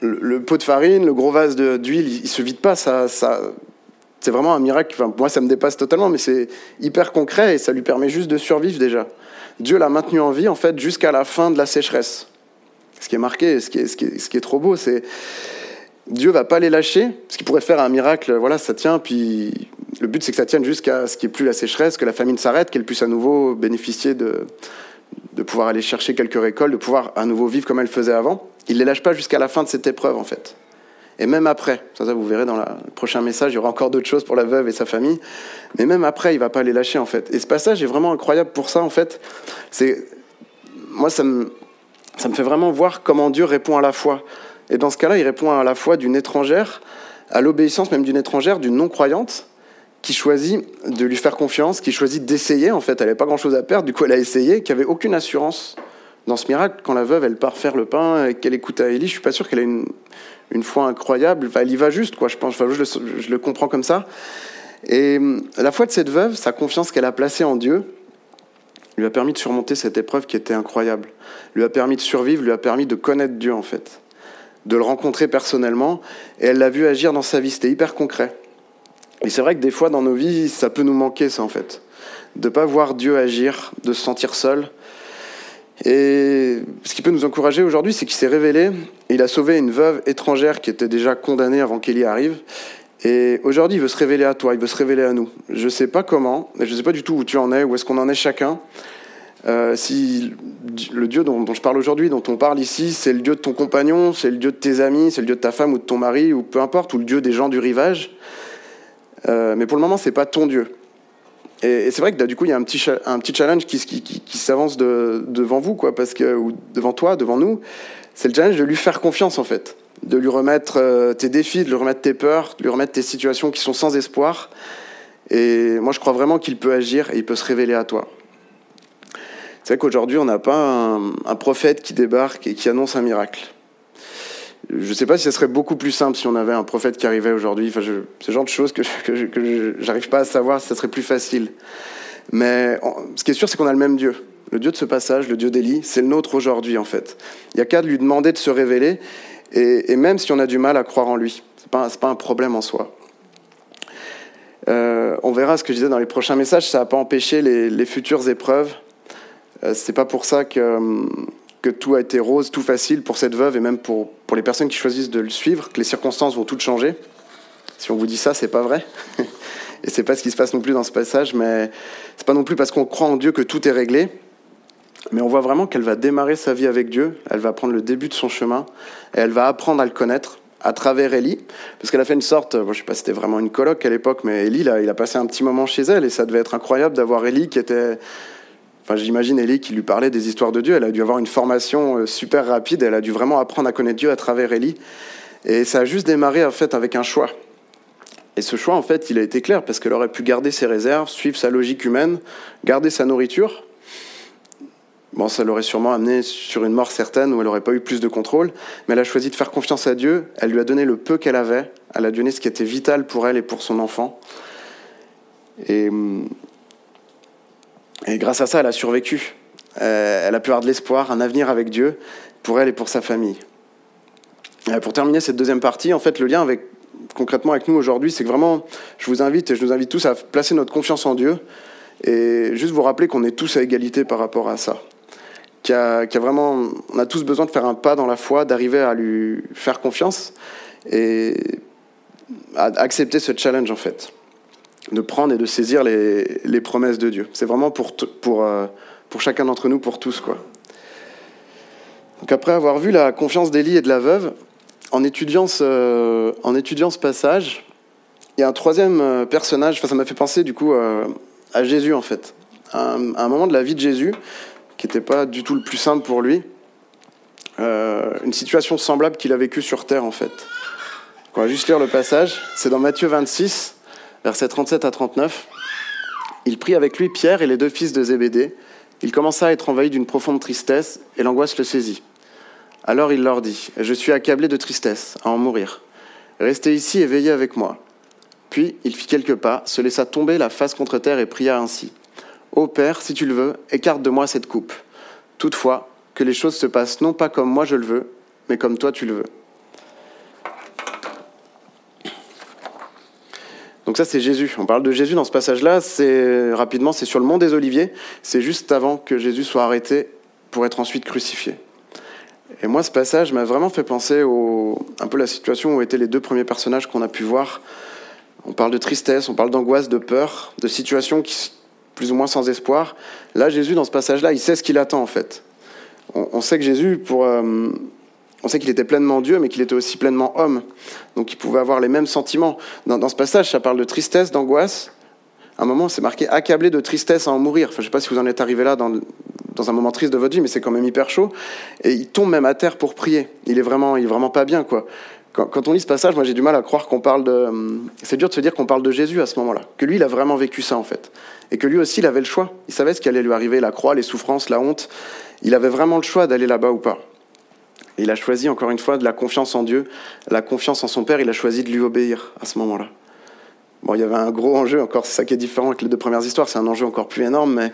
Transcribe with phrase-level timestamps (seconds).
[0.00, 3.06] le, pot de farine, le gros vase d'huile, il, ne se vide pas, ça,
[4.20, 5.02] c'est vraiment un miracle.
[5.16, 6.48] Moi, ça me dépasse totalement, mais c'est
[6.80, 9.06] hyper concret et ça lui permet juste de survivre déjà.
[9.60, 12.28] Dieu l'a maintenu en vie, en fait, jusqu'à la fin de la sécheresse.
[13.00, 14.76] Ce qui est marqué, ce qui est, ce qui est, ce qui est trop beau,
[14.76, 15.02] c'est
[16.08, 19.68] Dieu va pas les lâcher, ce qui pourrait faire un miracle, voilà, ça tient, puis
[20.00, 22.06] le but c'est que ça tienne jusqu'à ce qu'il n'y ait plus la sécheresse, que
[22.06, 24.46] la famine s'arrête, qu'elle puisse à nouveau bénéficier de,
[25.34, 28.48] de pouvoir aller chercher quelques récoltes, de pouvoir à nouveau vivre comme elle faisait avant.
[28.68, 30.54] Il ne les lâche pas jusqu'à la fin de cette épreuve, en fait.
[31.18, 34.06] Et même après, ça, vous verrez dans le prochain message, il y aura encore d'autres
[34.06, 35.18] choses pour la veuve et sa famille.
[35.76, 37.34] Mais même après, il va pas les lâcher en fait.
[37.34, 39.20] Et ce passage est vraiment incroyable pour ça en fait.
[39.70, 40.06] C'est
[40.90, 41.52] moi, ça me,
[42.16, 44.22] ça me fait vraiment voir comment Dieu répond à la foi.
[44.70, 46.82] Et dans ce cas-là, il répond à la foi d'une étrangère,
[47.30, 49.46] à l'obéissance même d'une étrangère, d'une non-croyante,
[50.02, 52.70] qui choisit de lui faire confiance, qui choisit d'essayer.
[52.70, 54.84] En fait, elle n'avait pas grand-chose à perdre, du coup, elle a essayé, qui avait
[54.84, 55.76] aucune assurance
[56.28, 56.82] dans ce miracle.
[56.84, 59.20] Quand la veuve, elle part faire le pain et qu'elle écoute à Élie, je suis
[59.20, 59.86] pas sûr qu'elle ait une,
[60.52, 61.48] une foi incroyable.
[61.48, 62.28] Enfin, elle y va juste, quoi.
[62.28, 64.06] Je pense, enfin, je, le, je le comprends comme ça.
[64.86, 65.18] Et
[65.56, 67.82] la foi de cette veuve, sa confiance qu'elle a placée en Dieu,
[68.96, 71.08] lui a permis de surmonter cette épreuve qui était incroyable.
[71.54, 74.00] Lui a permis de survivre, lui a permis de connaître Dieu en fait,
[74.66, 76.00] de le rencontrer personnellement.
[76.40, 77.50] Et elle l'a vu agir dans sa vie.
[77.50, 78.36] C'était hyper concret.
[79.22, 81.48] Et c'est vrai que des fois dans nos vies, ça peut nous manquer ça en
[81.48, 81.82] fait,
[82.36, 84.70] de pas voir Dieu agir, de se sentir seul.
[85.84, 88.70] Et ce qui peut nous encourager aujourd'hui, c'est qu'il s'est révélé.
[89.10, 92.38] Il a sauvé une veuve étrangère qui était déjà condamnée avant qu'Élie arrive.
[93.04, 95.28] Et aujourd'hui, il veut se révéler à toi, il veut se révéler à nous.
[95.48, 97.62] Je ne sais pas comment, je ne sais pas du tout où tu en es,
[97.62, 98.58] où est-ce qu'on en est chacun.
[99.46, 100.32] Euh, si
[100.92, 103.52] le Dieu dont, je parle aujourd'hui, dont on parle ici, c'est le Dieu de ton
[103.52, 105.84] compagnon, c'est le Dieu de tes amis, c'est le Dieu de ta femme ou de
[105.84, 108.10] ton mari, ou peu importe, ou le Dieu des gens du rivage.
[109.28, 110.74] Euh, mais pour le moment, c'est pas ton Dieu.
[111.62, 113.78] Et, c'est vrai que du coup, il y a un petit, un petit challenge qui,
[113.78, 117.60] qui, qui, s'avance de, devant vous, quoi, parce que, ou devant toi, devant nous.
[118.14, 121.64] C'est le challenge de lui faire confiance, en fait de lui remettre euh, tes défis,
[121.64, 124.50] de lui remettre tes peurs, de lui remettre tes situations qui sont sans espoir.
[125.30, 128.08] Et moi, je crois vraiment qu'il peut agir et il peut se révéler à toi.
[129.62, 133.48] C'est vrai qu'aujourd'hui, on n'a pas un, prophète qui débarque et qui annonce un miracle.
[134.70, 136.98] Je ne sais pas si ce serait beaucoup plus simple si on avait un prophète
[136.98, 137.68] qui arrivait aujourd'hui.
[137.68, 141.02] Enfin, le genre de choses que, je, j'arrive pas à savoir si ça serait plus
[141.02, 141.52] facile.
[142.32, 142.78] Mais
[143.16, 144.14] ce qui est sûr, c'est qu'on a le même Dieu.
[144.50, 147.16] Le Dieu de ce passage, le Dieu d'Élie, c'est le nôtre aujourd'hui, en fait.
[147.54, 148.98] Il n'y a qu'à lui demander de se révéler.
[149.52, 152.14] Et, même si on a du mal à croire en lui, ce n'est pas, un
[152.14, 152.94] problème en soi.
[154.68, 157.40] Euh, on verra ce que je disais dans les prochains messages, ça n'a pas empêché
[157.40, 158.74] les, futures épreuves.
[159.64, 160.78] Euh, c'est pas pour ça que,
[161.62, 164.42] que tout a été rose, tout facile pour cette veuve et même pour, pour les
[164.42, 166.94] personnes qui choisissent de le suivre, que les circonstances vont toutes changer.
[167.78, 168.84] Si on vous dit ça, c'est pas vrai.
[169.84, 171.70] et c'est pas ce qui se passe non plus dans ce passage, mais
[172.16, 174.08] c'est pas non plus parce qu'on croit en Dieu que tout est réglé.
[175.12, 177.82] Mais on voit vraiment qu'elle va démarrer sa vie avec Dieu, elle va prendre le
[177.82, 178.66] début de son chemin,
[179.16, 181.38] et elle va apprendre à le connaître à travers Élie,
[181.78, 183.86] parce qu'elle a fait une sorte, bon, je sais pas si c'était vraiment une coloc
[183.86, 186.40] à l'époque, mais là, il a passé un petit moment chez elle, et ça devait
[186.40, 187.98] être incroyable d'avoir Élie qui était...
[188.88, 191.26] Enfin, j'imagine Élie qui lui parlait des histoires de Dieu, elle a dû avoir une
[191.26, 194.76] formation euh, super rapide, elle a dû vraiment apprendre à connaître Dieu à travers Élie,
[195.44, 197.28] et ça a juste démarré, en fait, avec un choix.
[198.38, 200.64] Et ce choix, en fait, il a été clair, parce qu'elle aurait pu garder ses
[200.64, 202.18] réserves, suivre sa logique humaine,
[202.64, 203.62] garder sa nourriture,
[205.12, 207.98] Bon, ça l'aurait sûrement amené sur une mort certaine où elle n'aurait pas eu plus
[207.98, 208.52] de contrôle,
[208.86, 210.26] mais elle a choisi de faire confiance à Dieu.
[210.36, 211.72] Elle lui a donné le peu qu'elle avait.
[211.94, 214.20] Elle a donné ce qui était vital pour elle et pour son enfant.
[215.66, 215.90] Et,
[218.06, 219.34] et grâce à ça, elle a survécu.
[219.76, 221.98] Elle a pu avoir de l'espoir, un avenir avec Dieu
[222.42, 223.38] pour elle et pour sa famille.
[224.74, 226.60] Et pour terminer cette deuxième partie, en fait, le lien avec,
[227.14, 228.66] concrètement avec nous aujourd'hui, c'est que vraiment,
[228.98, 231.38] je vous invite et je nous invite tous à placer notre confiance en Dieu
[232.04, 234.82] et juste vous rappeler qu'on est tous à égalité par rapport à ça
[235.62, 238.44] qui a, a, vraiment, on a tous besoin de faire un pas dans la foi,
[238.44, 240.32] d'arriver à lui faire confiance
[240.90, 241.34] et
[242.56, 244.12] à accepter ce challenge en fait,
[244.92, 247.28] de prendre et de saisir les, promesses de Dieu.
[247.32, 248.66] C'est vraiment pour, pour, euh,
[249.10, 250.38] pour chacun d'entre nous, pour tous quoi.
[252.20, 254.32] Donc après avoir vu la confiance d'Élie et de la veuve,
[254.90, 257.64] en étudiant ce, en passage,
[258.36, 261.04] il y a un troisième euh, personnage, ça m'a fait penser du coup euh,
[261.52, 262.34] à Jésus en fait.
[262.72, 264.14] À un, moment de la vie de Jésus,
[264.76, 266.42] qui n'était pas du tout le plus simple pour lui.
[267.58, 270.30] Une situation semblable qu'il a vécue sur Terre, en fait.
[271.34, 272.42] On va juste lire le passage.
[272.56, 273.76] C'est dans Matthieu 26,
[274.24, 275.48] versets 37 à 39.
[276.46, 278.54] Il prit avec lui Pierre et les deux fils de Zébédée.
[279.02, 282.02] Il commença à être envahi d'une profonde tristesse, et l'angoisse le saisit.
[282.84, 285.82] Alors il leur dit Je suis accablé de tristesse, à en mourir.
[286.40, 287.78] Restez ici et veillez avec moi.
[288.50, 291.92] Puis il fit quelques pas, se laissa tomber la face contre terre et pria ainsi
[292.52, 294.72] Ô Père, si tu le veux, écarte de moi cette coupe.
[295.36, 298.10] Toutefois, que les choses se passent non pas comme moi je le veux,
[298.48, 299.26] mais comme toi tu le veux.
[303.88, 304.54] Donc ça c'est Jésus.
[304.58, 305.80] On parle de Jésus dans ce passage-là.
[305.80, 307.90] C'est rapidement, c'est sur le mont des Oliviers.
[308.22, 310.10] C'est juste avant que Jésus soit arrêté
[310.50, 311.54] pour être ensuite crucifié.
[312.62, 315.96] Et moi, ce passage m'a vraiment fait penser au un peu la situation où étaient
[315.96, 317.62] les deux premiers personnages qu'on a pu voir.
[318.44, 321.50] On parle de tristesse, on parle d'angoisse, de peur, de situations qui,
[321.94, 322.94] plus ou moins sans espoir.
[323.34, 325.42] Là, Jésus, dans ce passage-là, il sait ce qu'il attend en fait.
[326.12, 327.70] On, sait que Jésus, pour, euh,
[328.42, 330.62] on sait qu'il était pleinement Dieu, mais qu'il était aussi pleinement homme.
[331.16, 332.56] Donc il pouvait avoir les mêmes sentiments.
[332.86, 334.92] Dans, ce passage, ça parle de tristesse, d'angoisse.
[335.58, 337.70] À un moment, c'est marqué accablé de tristesse à en mourir.
[337.72, 340.18] Je ne sais pas si vous en êtes arrivé là dans, un moment triste de
[340.18, 341.32] votre vie, mais c'est quand même hyper chaud.
[341.82, 343.28] Et il tombe même à terre pour prier.
[343.46, 344.86] Il est vraiment, il est vraiment pas bien, quoi.
[345.32, 347.48] Quand, on lit ce passage, moi j'ai du mal à croire qu'on parle de.
[348.02, 349.62] C'est dur de se dire qu'on parle de Jésus à ce moment-là.
[349.76, 351.12] Que lui, il a vraiment vécu ça, en fait.
[351.50, 352.52] Et que lui aussi, il avait le choix.
[352.68, 354.88] Il savait ce qui allait lui arriver la croix, les souffrances, la honte.
[355.42, 356.98] Il avait vraiment le choix d'aller là-bas ou pas.
[357.98, 359.84] Il a choisi, encore une fois, de la confiance en Dieu,
[360.28, 361.20] la confiance en son Père.
[361.20, 362.88] Il a choisi de lui obéir à ce moment-là.
[363.82, 365.88] Bon, il y avait un gros enjeu, encore, c'est ça qui est différent avec les
[365.88, 367.70] deux premières histoires, c'est un enjeu encore plus énorme, mais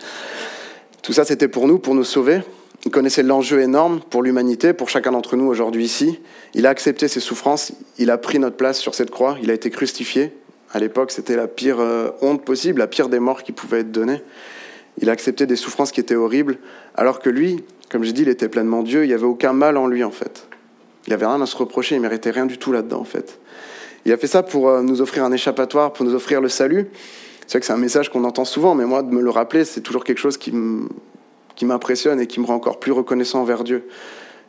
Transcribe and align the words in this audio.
tout 1.01 1.13
ça 1.13 1.25
c'était 1.25 1.47
pour 1.47 1.67
nous, 1.67 1.79
pour 1.79 1.95
nous 1.95 2.03
sauver. 2.03 2.41
Il 2.85 2.91
connaissait 2.91 3.23
l'enjeu 3.23 3.61
énorme 3.61 3.99
pour 4.11 4.21
l'humanité, 4.21 4.73
pour 4.73 4.89
chacun 4.89 5.11
d'entre 5.11 5.35
nous 5.35 5.47
aujourd'hui 5.47 5.83
ici. 5.83 6.19
Il 6.53 6.67
a 6.67 6.69
accepté 6.69 7.07
ses 7.07 7.19
souffrances, 7.19 7.71
il 7.97 8.11
a 8.11 8.19
pris 8.19 8.37
notre 8.37 8.55
place 8.55 8.77
sur 8.77 8.93
cette 8.93 9.09
croix, 9.09 9.37
il 9.41 9.49
a 9.49 9.55
été 9.55 9.71
crucifié. 9.71 10.31
À 10.71 10.79
l'époque, 10.79 11.11
c'était 11.11 11.35
la 11.35 11.47
pire 11.47 11.79
euh, 11.79 12.11
honte 12.21 12.45
possible, 12.45 12.79
la 12.79 12.87
pire 12.87 13.09
des 13.09 13.19
morts 13.19 13.41
qui 13.41 13.53
pouvait 13.53 13.79
être 13.79 13.91
donnée. 13.91 14.21
Il 15.01 15.09
a 15.09 15.13
accepté 15.13 15.47
des 15.47 15.55
souffrances 15.55 15.91
qui 15.91 15.99
étaient 15.99 16.15
horribles, 16.15 16.57
alors 16.93 17.19
que 17.19 17.29
lui, 17.29 17.63
comme 17.89 18.03
je 18.03 18.11
dis, 18.11 18.23
il 18.23 18.29
était 18.29 18.49
pleinement 18.49 18.83
Dieu, 18.83 19.03
il 19.03 19.07
n'y 19.07 19.13
avait 19.13 19.25
aucun 19.25 19.53
mal 19.53 19.77
en 19.77 19.87
lui 19.87 20.03
en 20.03 20.11
fait. 20.11 20.47
Il 21.07 21.11
n'avait 21.11 21.25
rien 21.25 21.41
à 21.41 21.45
se 21.45 21.55
reprocher, 21.55 21.95
il 21.95 22.01
méritait 22.01 22.31
rien 22.31 22.45
du 22.45 22.57
tout 22.57 22.71
là-dedans 22.71 22.99
en 22.99 23.05
fait. 23.05 23.39
Il 24.05 24.11
a 24.11 24.17
fait 24.17 24.27
ça 24.27 24.43
pour 24.43 24.69
euh, 24.69 24.81
nous 24.81 25.01
offrir 25.01 25.23
un 25.23 25.31
échappatoire, 25.31 25.93
pour 25.93 26.05
nous 26.05 26.13
offrir 26.13 26.41
le 26.41 26.49
salut. 26.49 26.89
C'est 27.47 27.53
vrai 27.53 27.59
que 27.59 27.65
c'est 27.65 27.73
un 27.73 27.77
message 27.77 28.09
qu'on 28.09 28.23
entend 28.23 28.45
souvent, 28.45 28.75
mais 28.75 28.85
moi, 28.85 29.03
de 29.03 29.13
me 29.13 29.21
le 29.21 29.29
rappeler, 29.29 29.65
c'est 29.65 29.81
toujours 29.81 30.03
quelque 30.03 30.17
chose 30.17 30.37
qui 30.37 30.51
m'impressionne 31.61 32.19
et 32.19 32.27
qui 32.27 32.39
me 32.39 32.45
rend 32.45 32.55
encore 32.55 32.79
plus 32.79 32.91
reconnaissant 32.91 33.41
envers 33.41 33.63
Dieu. 33.63 33.87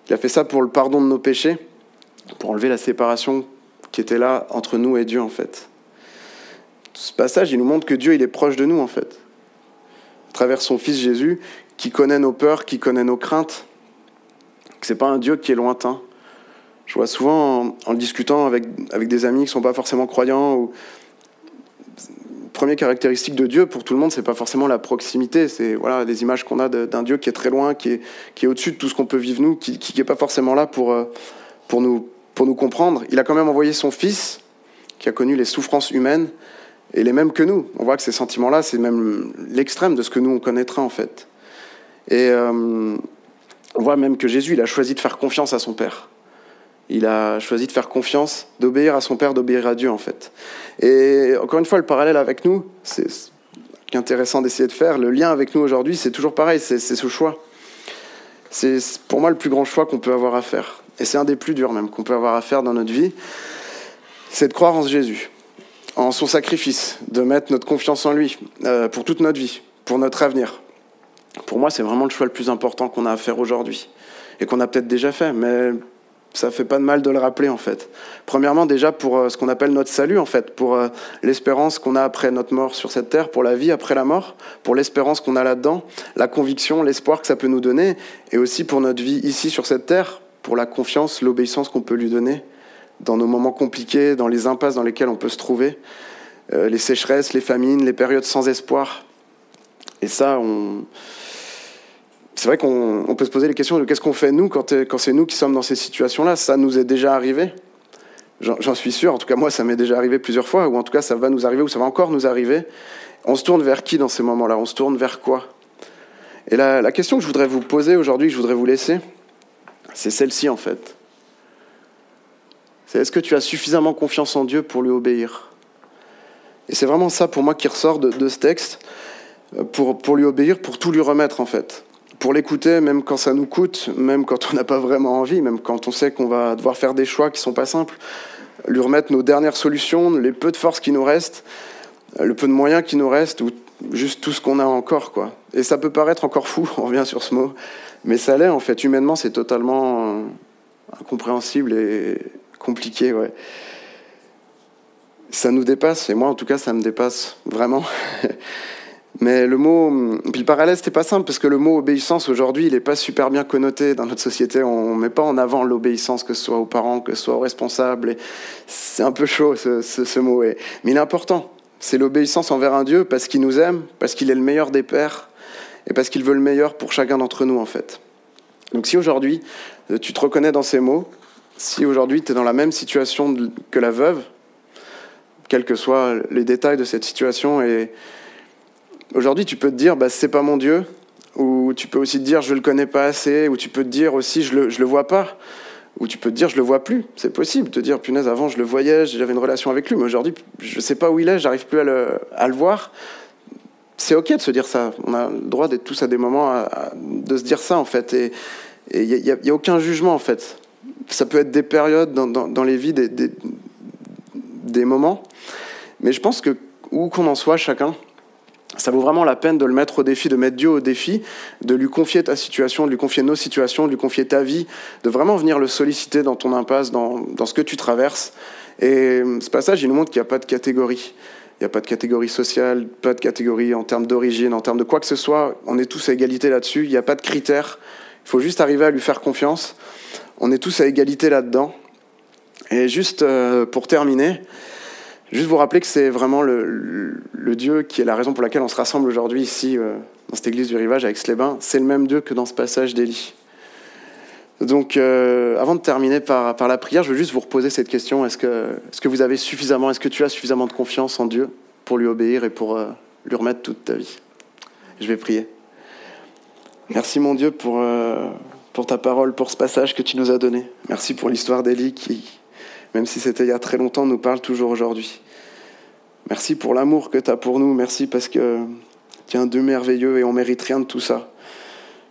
Il 0.09 0.15
a 0.15 0.17
fait 0.17 0.29
ça 0.29 0.45
pour 0.45 0.63
le 0.63 0.69
pardon 0.69 1.01
de 1.03 1.07
nos 1.07 1.19
péchés, 1.19 1.59
pour 2.39 2.51
enlever 2.51 2.69
la 2.69 2.79
séparation 2.79 3.45
qui 3.93 4.01
était 4.01 4.19
là 4.19 4.47
entre 4.51 4.79
nous 4.79 4.97
et 4.97 5.05
Dieu, 5.05 5.21
en 5.21 5.29
fait. 5.29 5.69
Ce 6.95 7.13
passage, 7.13 7.53
il 7.53 7.59
nous 7.59 7.65
montre 7.65 7.87
que 7.87 7.95
Dieu, 7.95 8.15
il 8.15 8.23
est 8.23 8.29
proche 8.29 8.57
de 8.57 8.65
nous, 8.65 8.79
en 8.79 8.87
fait. 8.87 9.19
À 10.31 10.33
travers 10.33 10.63
son 10.63 10.79
Fils 10.79 10.97
Jésus, 10.97 11.41
qui 11.77 11.91
connaît 11.91 12.19
nos 12.19 12.33
peurs, 12.33 12.65
qui 12.65 12.79
connaît 12.79 13.05
nos 13.05 13.17
craintes. 13.17 13.67
Que 14.81 14.87
c'est 14.87 14.95
pas 14.95 15.09
un 15.09 15.19
Dieu 15.19 15.37
qui 15.37 15.53
est 15.53 15.55
lointain, 15.55 16.01
je 16.87 16.95
vois 16.95 17.07
souvent 17.07 17.77
en, 17.87 17.95
discutant 17.95 18.47
avec, 18.47 18.65
avec 18.93 19.09
des 19.09 19.25
amis 19.25 19.41
qui 19.41 19.47
ne 19.47 19.51
sont 19.51 19.63
pas 19.63 19.73
forcément 19.73 20.07
croyants, 20.07 20.55
ou 20.55 20.73
première 22.53 22.77
caractéristique 22.77 23.35
de 23.35 23.47
Dieu 23.47 23.67
pour 23.67 23.85
tout 23.85 23.93
le 23.93 24.01
monde, 24.01 24.13
c'est 24.13 24.23
pas 24.23 24.35
forcément 24.35 24.67
la 24.67 24.79
proximité, 24.79 25.49
c'est 25.49 25.75
voilà 25.75 26.05
des 26.05 26.23
images 26.23 26.45
qu'on 26.45 26.59
a 26.59 26.69
d'un 26.69 27.03
Dieu 27.03 27.17
qui 27.19 27.29
est 27.29 27.33
très 27.33 27.51
loin, 27.51 27.75
qui 27.75 27.91
est, 27.91 28.01
qui 28.35 28.47
est 28.47 28.49
au-dessus 28.49 28.73
de 28.73 28.77
tout 28.77 28.89
ce 28.89 28.95
qu'on 28.95 29.05
peut 29.05 29.17
vivre 29.17 29.43
nous, 29.43 29.57
qui 29.57 29.93
n'est 29.97 30.05
pas 30.05 30.17
forcément 30.17 30.55
là 30.55 30.67
pour, 30.67 30.93
euh, 30.93 31.05
pour, 31.69 31.81
nous, 31.81 32.09
pour 32.35 32.47
nous 32.47 32.55
comprendre. 32.55 33.03
Il 33.11 33.19
a 33.19 33.25
quand 33.25 33.35
même 33.35 33.49
envoyé 33.49 33.73
son 33.73 33.91
Fils, 33.91 34.41
qui 34.99 35.09
a 35.09 35.13
connu 35.13 35.37
les 35.37 35.45
souffrances 35.45 35.91
humaines, 35.91 36.29
et 36.95 37.03
les 37.03 37.13
mêmes 37.13 37.33
que 37.33 37.43
nous. 37.43 37.67
On 37.79 37.85
voit 37.85 37.97
que 37.97 38.03
ces 38.03 38.13
sentiments-là, 38.13 38.63
c'est 38.63 38.79
même 38.79 39.33
l'extrême 39.51 39.97
de 39.97 40.03
ce 40.03 40.09
que 40.09 40.21
nous, 40.21 40.31
on 40.31 40.39
connaîtra 40.39 40.83
en 40.83 40.89
fait. 40.89 41.27
Et 42.09 42.29
euh, 42.31 42.97
on 43.75 43.83
voit 43.83 43.97
même 43.97 44.17
que 44.17 44.29
Jésus, 44.29 44.55
il 44.55 44.61
a 44.61 44.67
choisi 44.67 44.95
de 44.95 45.01
faire 45.01 45.19
confiance 45.19 45.53
à 45.53 45.59
son 45.59 45.73
Père 45.73 46.09
il 46.89 47.07
a 47.07 47.41
choisi 47.41 47.67
de 47.67 47.73
faire 47.73 47.89
confiance, 47.89 48.47
d'obéir 48.61 48.95
à 48.95 49.01
son 49.01 49.17
Père, 49.17 49.35
d'obéir 49.35 49.67
à 49.67 49.75
Dieu 49.75 49.91
en 49.91 49.99
fait. 49.99 50.31
Et 50.81 51.35
encore 51.41 51.59
une 51.59 51.65
fois, 51.65 51.79
le 51.79 51.87
parallèle 51.87 52.17
avec 52.17 52.45
nous, 52.45 52.65
c'est 52.83 53.07
intéressant 53.95 54.43
d'essayer 54.43 54.67
de 54.67 54.73
faire. 54.73 54.99
Le 54.99 55.11
lien 55.11 55.31
avec 55.31 55.55
nous 55.55 55.61
aujourd'hui, 55.61 55.97
c'est 55.97 56.11
toujours 56.11 56.35
pareil, 56.35 56.61
c'est 56.61 56.79
ce 56.79 57.09
choix. 57.09 57.43
C'est 58.51 58.79
pour 59.09 59.21
moi 59.21 59.31
le 59.31 59.37
plus 59.37 59.51
grand 59.51 59.65
choix 59.65 59.87
qu'on 59.87 59.99
peut 59.99 60.13
avoir 60.13 60.35
à 60.35 60.43
faire. 60.43 60.83
Et 60.99 61.05
c'est 61.05 61.19
un 61.19 61.25
des 61.25 61.37
plus 61.37 61.55
durs 61.55 61.73
même 61.73 61.91
qu'on 61.91 62.05
peut 62.05 62.15
avoir 62.15 62.35
à 62.35 62.41
faire 62.41 62.63
dans 62.63 62.73
notre 62.73 62.93
vie. 62.93 63.13
C'est 64.31 64.49
de 64.49 64.53
croire 64.53 64.75
en 64.75 64.87
Jésus, 64.87 65.31
en 65.97 66.13
son 66.13 66.27
sacrifice, 66.27 66.99
de 67.09 67.23
mettre 67.23 67.53
notre 67.53 67.67
confiance 67.67 68.07
en 68.07 68.13
lui 68.13 68.39
euh, 68.65 68.89
pour 68.89 69.05
toute 69.05 69.21
notre 69.21 69.39
vie, 69.39 69.61
pour 69.85 69.99
notre 69.99 70.23
avenir. 70.23 70.61
Pour 71.45 71.59
moi, 71.59 71.71
c'est 71.71 71.83
vraiment 71.83 72.05
le 72.05 72.11
choix 72.11 72.27
le 72.27 72.33
plus 72.33 72.49
important 72.49 72.89
qu'on 72.89 73.07
a 73.07 73.13
à 73.13 73.17
faire 73.17 73.39
aujourd'hui 73.39 73.89
et 74.41 74.47
qu'on 74.47 74.61
a 74.61 74.67
peut-être 74.67 74.89
déjà 74.89 75.13
fait, 75.13 75.33
mais 75.33 75.73
ça 76.37 76.51
fait 76.51 76.65
pas 76.65 76.79
de 76.79 76.83
mal 76.83 77.03
de 77.03 77.11
le 77.11 77.19
rappeler 77.19 77.49
en 77.49 77.57
fait. 77.57 77.89
Premièrement 78.27 78.67
déjà 78.67 78.93
pour 78.93 79.17
euh, 79.17 79.29
ce 79.29 79.37
qu'on 79.37 79.49
appelle 79.49 79.73
notre 79.73 79.91
salut 79.91 80.19
en 80.19 80.27
fait, 80.27 80.55
pour 80.55 80.75
euh, 80.75 80.89
l'espérance 81.23 81.79
qu'on 81.79 81.97
a 81.97 82.03
après 82.03 82.31
notre 82.31 82.53
mort 82.53 82.75
sur 82.75 82.91
cette 82.91 83.09
terre, 83.09 83.31
pour 83.31 83.43
la 83.43 83.55
vie 83.55 83.71
après 83.73 83.95
la 83.95 84.05
mort, 84.05 84.37
pour 84.63 84.75
l'espérance 84.75 85.21
qu'on 85.21 85.37
a 85.37 85.45
là-dedans, 85.45 85.83
la 86.15 86.29
conviction, 86.29 86.83
l'espoir 86.83 87.21
que 87.21 87.27
ça 87.27 87.37
peut 87.37 87.47
nous 87.47 87.61
donner, 87.61 87.97
et 88.33 88.39
aussi 88.39 88.65
pour 88.65 88.81
notre 88.81 89.03
vie 89.03 89.21
ici 89.23 89.49
sur 89.49 89.67
cette 89.67 89.87
terre, 89.87 90.21
pour 90.43 90.57
la 90.57 90.67
confiance, 90.67 91.23
l'obéissance 91.23 91.69
qu'on 91.69 91.81
peut 91.81 91.95
lui 91.95 92.11
donner 92.11 92.45
dans 93.01 93.17
nos 93.17 93.27
moments 93.27 93.53
compliqués, 93.53 94.17
dans 94.17 94.29
les 94.29 94.47
impasses 94.47 94.75
dans 94.75 94.83
lesquelles 94.83 95.09
on 95.09 95.17
peut 95.17 95.29
se 95.29 95.37
trouver, 95.37 95.79
euh, 96.53 96.69
les 96.69 96.79
sécheresses, 96.79 97.33
les 97.33 97.41
famines, 97.41 97.85
les 97.85 97.93
périodes 97.93 98.25
sans 98.25 98.49
espoir. 98.49 99.06
Et 100.03 100.09
ça, 100.09 100.41
c'est 102.35 102.49
vrai 102.49 102.59
qu'on 102.59 103.15
peut 103.17 103.25
se 103.25 103.31
poser 103.31 103.49
les 103.49 103.55
questions 103.55 103.79
de 103.79 103.85
qu'est-ce 103.85 104.01
qu'on 104.01 104.13
fait 104.13 104.33
nous 104.33 104.49
quand, 104.49 104.73
quand 104.73 104.99
c'est 104.99 105.13
nous 105.13 105.27
qui 105.27 105.37
sommes 105.37 105.55
dans 105.55 105.63
ces 105.63 105.75
situations-là. 105.75 106.37
Ça 106.37 106.57
nous 106.57 106.79
est 106.79 106.85
déjà 106.85 107.15
arrivé. 107.15 107.53
J'en 108.41 108.75
suis 108.75 108.93
sûr. 108.93 109.15
En 109.15 109.19
tout 109.19 109.27
cas, 109.27 109.37
moi, 109.37 109.51
ça 109.51 109.65
m'est 109.65 109.77
déjà 109.77 109.97
arrivé 109.97 110.19
plusieurs 110.19 110.47
fois. 110.47 110.69
Ou 110.69 110.77
en 110.77 110.83
tout 110.83 110.93
cas, 110.93 111.03
ça 111.03 111.15
va 111.15 111.31
nous 111.31 111.47
arriver 111.47 111.63
ou 111.63 111.69
ça 111.69 111.79
va 111.79 111.87
encore 111.87 112.11
nous 112.11 112.27
arriver. 112.27 112.65
On 113.25 113.35
se 113.35 113.43
tourne 113.43 113.63
vers 113.63 113.83
qui 113.83 113.97
dans 113.97 114.09
ces 114.09 114.23
moments-là? 114.23 114.59
On 114.59 114.67
se 114.67 114.75
tourne 114.75 114.97
vers 114.97 115.21
quoi? 115.21 115.49
Et 116.49 116.57
la, 116.57 116.93
question 116.93 117.17
que 117.17 117.23
je 117.23 117.27
voudrais 117.27 117.49
vous 117.49 117.61
poser 117.61 117.97
aujourd'hui, 117.97 118.29
que 118.29 118.35
je 118.35 118.39
voudrais 118.39 118.55
vous 118.55 118.67
laisser, 118.67 119.01
c'est 119.95 120.11
celle-ci 120.11 120.49
en 120.49 120.57
fait. 120.57 120.95
Est-ce 122.95 123.11
que 123.11 123.21
tu 123.21 123.35
as 123.35 123.41
suffisamment 123.41 123.93
confiance 123.93 124.37
en 124.37 124.45
Dieu 124.45 124.63
pour 124.63 124.83
lui 124.83 124.91
obéir? 124.91 125.51
Et 126.69 126.75
c'est 126.75 126.87
vraiment 126.87 127.09
ça 127.09 127.27
pour 127.27 127.43
moi 127.43 127.55
qui 127.55 127.67
ressort 127.69 127.99
de 127.99 128.29
ce 128.29 128.39
texte, 128.39 128.79
pour, 129.73 129.99
pour 129.99 130.17
lui 130.17 130.25
obéir, 130.25 130.59
pour 130.59 130.79
tout 130.79 130.93
lui 130.93 131.01
remettre 131.01 131.41
en 131.41 131.47
fait 131.47 131.87
pour 132.19 132.33
l'écouter, 132.33 132.81
même 132.81 133.03
quand 133.03 133.17
ça 133.17 133.35
nous 133.35 133.47
coûte, 133.47 133.91
même 133.97 134.25
quand 134.25 134.51
on 134.51 134.57
n'a 134.57 134.65
pas 134.65 134.79
vraiment 134.79 135.21
envie, 135.21 135.43
même 135.43 135.61
quand 135.61 135.87
on 135.89 135.91
sait 135.91 136.11
qu'on 136.11 136.27
va 136.27 136.57
devoir 136.57 136.77
faire 136.77 136.95
des 136.95 137.05
choix 137.05 137.31
qui 137.31 137.41
sont 137.41 137.53
pas 137.53 137.67
simples, 137.67 137.99
lui 138.67 138.81
remettre 138.81 139.13
nos 139.13 139.23
dernières 139.23 139.57
solutions, 139.57 140.11
les 140.11 140.33
peu 140.33 140.51
de 140.51 140.57
force 140.57 140.81
qui 140.81 140.93
nous 140.93 141.05
restent, 141.05 141.45
le 142.19 142.35
peu 142.35 142.47
de 142.47 142.53
moyens 142.53 142.83
qui 142.85 142.97
nous 142.97 143.09
restent, 143.09 143.43
ou 143.43 143.51
juste 143.93 144.23
tout 144.23 144.33
ce 144.33 144.41
qu'on 144.41 144.59
a 144.59 144.65
encore, 144.65 145.13
quoi. 145.13 145.33
Et 145.53 145.63
ça 145.63 145.79
peut 145.79 145.91
paraître 145.91 146.25
encore 146.25 146.49
fou, 146.49 146.69
on 146.79 146.83
revient 146.83 147.05
sur 147.05 147.23
ce 147.23 147.35
mot, 147.35 147.55
mais 148.05 148.17
ça 148.17 148.37
l'est 148.39 148.49
en 148.49 148.61
fait. 148.61 148.83
Humainement, 148.85 149.17
c'est 149.17 149.31
totalement 149.31 150.23
incompréhensible 151.01 151.75
et 151.75 152.19
compliqué, 152.59 153.13
ouais. 153.13 153.33
Ça 155.31 155.51
nous 155.51 155.65
dépasse, 155.65 156.09
et 156.09 156.15
moi 156.15 156.29
en 156.29 156.35
tout 156.35 156.47
cas, 156.47 156.57
ça 156.57 156.73
me 156.73 156.83
dépasse 156.83 157.37
vraiment. 157.45 157.85
Mais 159.21 159.47
le 159.47 159.57
mot, 159.57 160.19
puis 160.31 160.41
le 160.41 160.45
parallèle, 160.45 160.77
c'était 160.77 160.91
pas 160.91 161.03
simple 161.03 161.25
parce 161.25 161.39
que 161.39 161.47
le 161.47 161.57
mot 161.57 161.79
obéissance 161.79 162.29
aujourd'hui, 162.29 162.67
il 162.67 162.73
n'est 162.73 162.81
pas 162.81 162.97
super 162.97 163.31
bien 163.31 163.45
connoté 163.45 163.95
dans 163.95 164.05
notre 164.05 164.21
société. 164.21 164.63
On 164.63 164.95
met 164.95 165.09
pas 165.09 165.23
en 165.23 165.39
avant 165.39 165.65
l'obéissance, 165.65 166.23
que 166.23 166.35
ce 166.35 166.45
soit 166.45 166.59
aux 166.59 166.67
parents, 166.67 167.01
que 167.01 167.15
ce 167.15 167.23
soit 167.25 167.35
aux 167.35 167.41
responsables. 167.41 168.17
C'est 168.67 169.03
un 169.03 169.13
peu 169.13 169.25
chaud 169.25 169.57
ce, 169.57 169.81
ce, 169.81 170.21
mot, 170.21 170.43
mais 170.43 170.57
il 170.85 170.97
est 170.97 171.01
important. 171.01 171.51
C'est 171.81 171.99
l'obéissance 171.99 172.51
envers 172.51 172.75
un 172.75 172.85
Dieu 172.85 173.05
parce 173.05 173.29
qu'il 173.29 173.41
nous 173.41 173.59
aime, 173.59 173.83
parce 173.99 174.15
qu'il 174.15 174.31
est 174.31 174.35
le 174.35 174.41
meilleur 174.41 174.71
des 174.71 174.83
pères 174.83 175.29
et 175.87 175.95
parce 175.95 176.09
qu'il 176.11 176.25
veut 176.25 176.35
le 176.35 176.41
meilleur 176.41 176.75
pour 176.75 176.93
chacun 176.93 177.19
d'entre 177.19 177.45
nous 177.45 177.59
en 177.59 177.67
fait. 177.67 178.01
Donc 178.73 178.87
si 178.87 178.97
aujourd'hui 178.97 179.41
euh, 179.91 179.99
tu 179.99 180.13
te 180.13 180.21
reconnais 180.21 180.53
dans 180.53 180.63
ces 180.63 180.81
mots, 180.81 181.09
si 181.57 181.87
aujourd'hui 181.87 182.23
tu 182.23 182.33
es 182.33 182.35
dans 182.35 182.43
la 182.43 182.53
même 182.53 182.73
situation 182.73 183.35
que 183.71 183.79
la 183.79 183.91
veuve, 183.91 184.23
quels 185.49 185.65
que 185.65 185.77
soient 185.77 186.15
les 186.31 186.45
détails 186.45 186.77
de 186.77 186.85
cette 186.85 187.05
situation 187.05 187.63
et 187.63 187.93
Aujourd'hui, 189.17 189.47
tu 189.47 189.57
peux 189.57 189.71
te 189.71 189.77
dire, 189.77 189.97
bah, 189.97 190.11
c'est 190.11 190.29
pas 190.29 190.43
mon 190.43 190.59
Dieu, 190.59 190.85
ou 191.37 191.73
tu 191.75 191.89
peux 191.89 191.99
aussi 191.99 192.19
te 192.19 192.25
dire, 192.25 192.43
je 192.43 192.53
le 192.53 192.61
connais 192.61 192.85
pas 192.85 193.07
assez, 193.07 193.49
ou 193.49 193.57
tu 193.57 193.71
peux 193.71 193.83
te 193.83 193.89
dire 193.89 194.13
aussi, 194.13 194.43
je 194.43 194.55
le, 194.55 194.69
le 194.69 194.85
vois 194.85 195.07
pas, 195.07 195.39
ou 195.99 196.07
tu 196.07 196.19
peux 196.19 196.29
te 196.29 196.35
dire, 196.35 196.51
je 196.51 196.57
le 196.57 196.63
vois 196.63 196.85
plus. 196.85 197.07
C'est 197.17 197.33
possible, 197.33 197.71
te 197.71 197.81
dire, 197.81 197.99
punaise, 197.99 198.29
avant 198.29 198.51
je 198.51 198.59
le 198.59 198.65
voyais, 198.65 199.07
j'avais 199.07 199.33
une 199.33 199.39
relation 199.39 199.71
avec 199.71 199.89
lui, 199.89 199.97
mais 199.97 200.03
aujourd'hui, 200.03 200.35
je 200.59 200.81
sais 200.81 200.97
pas 200.97 201.11
où 201.11 201.19
il 201.19 201.31
est, 201.31 201.39
j'arrive 201.39 201.65
plus 201.65 201.81
à 201.81 201.85
le, 201.85 202.55
voir. 202.55 202.93
C'est 203.97 204.15
ok 204.15 204.35
de 204.35 204.39
se 204.39 204.51
dire 204.51 204.67
ça. 204.67 204.93
On 205.05 205.15
a 205.15 205.31
le 205.31 205.49
droit 205.49 205.69
d'être 205.69 205.85
tous 205.85 206.03
à 206.03 206.09
des 206.09 206.19
moments 206.19 206.67
de 206.95 207.39
se 207.39 207.43
dire 207.43 207.61
ça, 207.61 207.79
en 207.79 207.87
fait. 207.87 208.13
Et 208.13 208.33
il 208.93 209.23
n'y 209.23 209.31
a, 209.31 209.55
aucun 209.55 209.79
jugement, 209.79 210.15
en 210.15 210.19
fait. 210.19 210.59
Ça 211.09 211.25
peut 211.25 211.39
être 211.39 211.51
des 211.51 211.63
périodes 211.63 212.13
dans, 212.13 212.65
les 212.65 212.77
vies, 212.77 212.93
des 212.93 214.85
moments. 214.85 215.23
Mais 216.03 216.13
je 216.13 216.21
pense 216.21 216.43
que, 216.43 216.59
où 216.91 217.09
qu'on 217.09 217.27
en 217.27 217.35
soit, 217.35 217.57
chacun, 217.57 217.95
ça 218.77 218.91
vaut 218.91 219.01
vraiment 219.01 219.25
la 219.25 219.37
peine 219.37 219.59
de 219.59 219.65
le 219.65 219.73
mettre 219.73 220.01
au 220.01 220.03
défi, 220.03 220.29
de 220.29 220.37
mettre 220.37 220.57
Dieu 220.57 220.71
au 220.71 220.81
défi, 220.81 221.23
de 221.63 221.75
lui 221.75 221.89
confier 221.89 222.23
ta 222.23 222.37
situation, 222.37 222.87
de 222.87 222.91
lui 222.91 222.97
confier 222.97 223.23
nos 223.23 223.37
situations, 223.37 223.87
de 223.87 223.91
lui 223.91 223.99
confier 223.99 224.27
ta 224.27 224.43
vie, 224.43 224.67
de 225.03 225.11
vraiment 225.11 225.37
venir 225.37 225.59
le 225.59 225.67
solliciter 225.67 226.23
dans 226.23 226.37
ton 226.37 226.53
impasse, 226.53 226.91
dans, 226.91 227.21
dans 227.21 227.47
ce 227.47 227.55
que 227.55 227.63
tu 227.63 227.77
traverses. 227.77 228.33
Et 228.81 229.23
ce 229.41 229.51
passage, 229.51 229.83
il 229.83 229.89
nous 229.89 229.95
montre 229.95 230.11
qu'il 230.11 230.21
n'y 230.21 230.27
a 230.27 230.29
pas 230.29 230.39
de 230.39 230.47
catégorie. 230.47 231.15
Il 231.59 231.63
n'y 231.63 231.67
a 231.67 231.71
pas 231.71 231.81
de 231.81 231.87
catégorie 231.87 232.29
sociale, 232.29 232.87
pas 232.87 233.15
de 233.15 233.21
catégorie 233.21 233.73
en 233.73 233.83
termes 233.83 234.07
d'origine, 234.07 234.53
en 234.53 234.61
termes 234.61 234.77
de 234.77 234.85
quoi 234.85 235.01
que 235.01 235.07
ce 235.07 235.17
soit. 235.17 235.59
On 235.67 235.79
est 235.79 235.87
tous 235.87 236.11
à 236.11 236.13
égalité 236.13 236.51
là-dessus. 236.51 236.85
Il 236.85 236.91
n'y 236.91 236.99
a 236.99 237.03
pas 237.03 237.15
de 237.15 237.23
critères. 237.23 237.79
Il 238.27 238.29
faut 238.29 238.41
juste 238.41 238.61
arriver 238.61 238.85
à 238.85 238.91
lui 238.91 239.01
faire 239.01 239.23
confiance. 239.23 239.75
On 240.39 240.53
est 240.53 240.59
tous 240.59 240.81
à 240.83 240.87
égalité 240.87 241.31
là-dedans. 241.31 241.75
Et 242.71 242.89
juste 242.89 243.23
euh, 243.23 243.65
pour 243.65 243.87
terminer, 243.87 244.43
juste 245.33 245.47
vous 245.47 245.57
rappeler 245.57 245.81
que 245.81 245.87
c'est 245.87 246.11
vraiment 246.11 246.43
le, 246.43 247.23
Dieu 247.57 247.83
qui 247.83 248.03
est 248.03 248.05
la 248.05 248.15
raison 248.15 248.35
pour 248.35 248.43
laquelle 248.43 248.63
on 248.63 248.69
se 248.69 248.77
rassemble 248.77 249.09
aujourd'hui 249.09 249.41
ici, 249.41 249.79
euh, 249.79 249.95
dans 250.29 250.37
cette 250.37 250.47
église 250.49 250.69
du 250.69 250.77
rivage 250.77 251.05
avec 251.05 251.17
Slébin. 251.17 251.57
C'est 251.61 251.79
le 251.79 251.85
même 251.85 252.07
Dieu 252.07 252.21
que 252.21 252.35
dans 252.35 252.45
ce 252.45 252.53
passage 252.53 252.93
d'Élie. 252.93 253.35
Donc, 254.61 254.97
euh, 254.97 255.61
avant 255.61 255.75
de 255.75 255.81
terminer 255.81 256.21
par, 256.21 256.55
la 256.69 256.79
prière, 256.79 257.03
je 257.03 257.11
veux 257.11 257.17
juste 257.17 257.33
vous 257.33 257.41
reposer 257.41 257.71
cette 257.71 257.89
question. 257.89 258.27
Est-ce 258.27 258.37
que, 258.37 258.79
est 258.93 259.01
que 259.01 259.09
vous 259.09 259.23
avez 259.23 259.37
suffisamment, 259.37 259.91
est-ce 259.91 260.01
que 260.01 260.09
tu 260.09 260.25
as 260.25 260.29
suffisamment 260.29 260.67
de 260.67 260.73
confiance 260.73 261.19
en 261.19 261.27
Dieu 261.27 261.49
pour 261.85 261.99
lui 261.99 262.07
obéir 262.07 262.45
et 262.45 262.51
pour 262.51 262.79
lui 263.25 263.37
remettre 263.37 263.63
toute 263.63 263.85
ta 263.85 263.95
vie? 263.95 264.19
Je 265.01 265.07
vais 265.07 265.17
prier. 265.17 265.49
Merci 266.91 267.21
mon 267.21 267.35
Dieu 267.35 267.51
pour, 267.51 267.83
pour 268.73 268.87
ta 268.87 268.99
parole, 268.99 269.35
pour 269.35 269.51
ce 269.51 269.57
passage 269.57 269.95
que 269.95 270.03
tu 270.03 270.17
nous 270.17 270.31
as 270.31 270.39
donné. 270.39 270.71
Merci 270.89 271.15
pour 271.15 271.29
l'histoire 271.29 271.63
d'Élie 271.63 271.93
qui, 271.93 272.39
même 272.97 273.05
si 273.05 273.21
c'était 273.21 273.45
il 273.45 273.49
y 273.49 273.53
a 273.53 273.59
très 273.59 273.77
longtemps, 273.77 274.07
nous 274.07 274.17
parle 274.17 274.41
toujours 274.41 274.71
aujourd'hui. 274.71 275.21
Merci 276.31 276.55
pour 276.55 276.73
l'amour 276.73 277.11
que 277.11 277.19
tu 277.19 277.31
as 277.31 277.37
pour 277.37 277.59
nous. 277.59 277.75
Merci 277.75 278.07
parce 278.07 278.27
que 278.27 278.61
tu 279.27 279.37
es 279.37 279.41
un 279.41 279.45
Dieu 279.45 279.61
merveilleux 279.61 280.19
et 280.19 280.25
on 280.25 280.33
mérite 280.33 280.63
rien 280.63 280.81
de 280.81 280.87
tout 280.87 280.99
ça. 280.99 281.31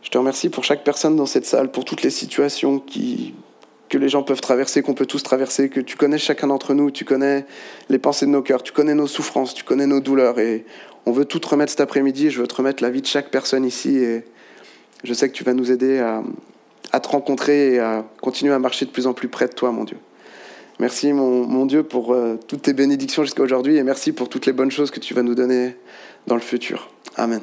Je 0.03 0.11
te 0.11 0.17
remercie 0.19 0.49
pour 0.49 0.63
chaque 0.63 0.83
personne 0.83 1.15
dans 1.15 1.25
cette 1.25 1.47
salle, 1.47 1.71
pour 1.71 1.85
toutes 1.85 2.03
les 2.03 2.11
situations 2.11 2.77
qui, 2.77 3.33
que 3.89 3.97
les 3.97 4.09
gens 4.09 4.21
peuvent 4.21 4.41
traverser, 4.41 4.83
qu'on 4.83 4.93
peut 4.93 5.07
tous 5.07 5.23
traverser, 5.23 5.69
que 5.69 5.79
tu 5.79 5.97
connais 5.97 6.19
chacun 6.19 6.45
d'entre 6.45 6.75
nous, 6.75 6.91
tu 6.91 7.03
connais 7.03 7.47
les 7.89 7.97
pensées 7.97 8.27
de 8.27 8.31
nos 8.31 8.43
cœurs, 8.43 8.61
tu 8.61 8.71
connais 8.71 8.93
nos 8.93 9.07
souffrances, 9.07 9.55
tu 9.55 9.63
connais 9.63 9.87
nos 9.87 10.01
douleurs. 10.01 10.37
Et 10.37 10.65
on 11.07 11.11
veut 11.11 11.25
tout 11.25 11.39
te 11.39 11.47
remettre 11.47 11.71
cet 11.71 11.81
après-midi. 11.81 12.29
Je 12.29 12.41
veux 12.41 12.47
te 12.47 12.53
remettre 12.53 12.83
la 12.83 12.91
vie 12.91 13.01
de 13.01 13.07
chaque 13.07 13.31
personne 13.31 13.65
ici. 13.65 13.97
Et 13.97 14.23
je 15.03 15.13
sais 15.15 15.29
que 15.29 15.33
tu 15.33 15.43
vas 15.43 15.55
nous 15.55 15.71
aider 15.71 15.97
à, 15.97 16.21
à 16.91 16.99
te 16.99 17.07
rencontrer 17.07 17.73
et 17.73 17.79
à 17.79 18.05
continuer 18.21 18.53
à 18.53 18.59
marcher 18.59 18.85
de 18.85 18.91
plus 18.91 19.07
en 19.07 19.13
plus 19.13 19.29
près 19.29 19.47
de 19.47 19.53
toi, 19.53 19.71
mon 19.71 19.83
Dieu. 19.83 19.97
Merci, 20.79 21.13
mon, 21.13 21.65
Dieu, 21.65 21.83
pour 21.83 22.13
euh, 22.13 22.37
toutes 22.47 22.63
tes 22.63 22.73
bénédictions 22.73 23.23
jusqu'à 23.23 23.43
aujourd'hui 23.43 23.77
et 23.77 23.83
merci 23.83 24.11
pour 24.11 24.27
toutes 24.27 24.45
les 24.45 24.53
bonnes 24.53 24.71
choses 24.71 24.91
que 24.91 24.99
tu 24.99 25.13
vas 25.13 25.23
nous 25.23 25.35
donner 25.35 25.77
dans 26.27 26.35
le 26.35 26.41
futur. 26.41 26.89
Amen. 27.15 27.41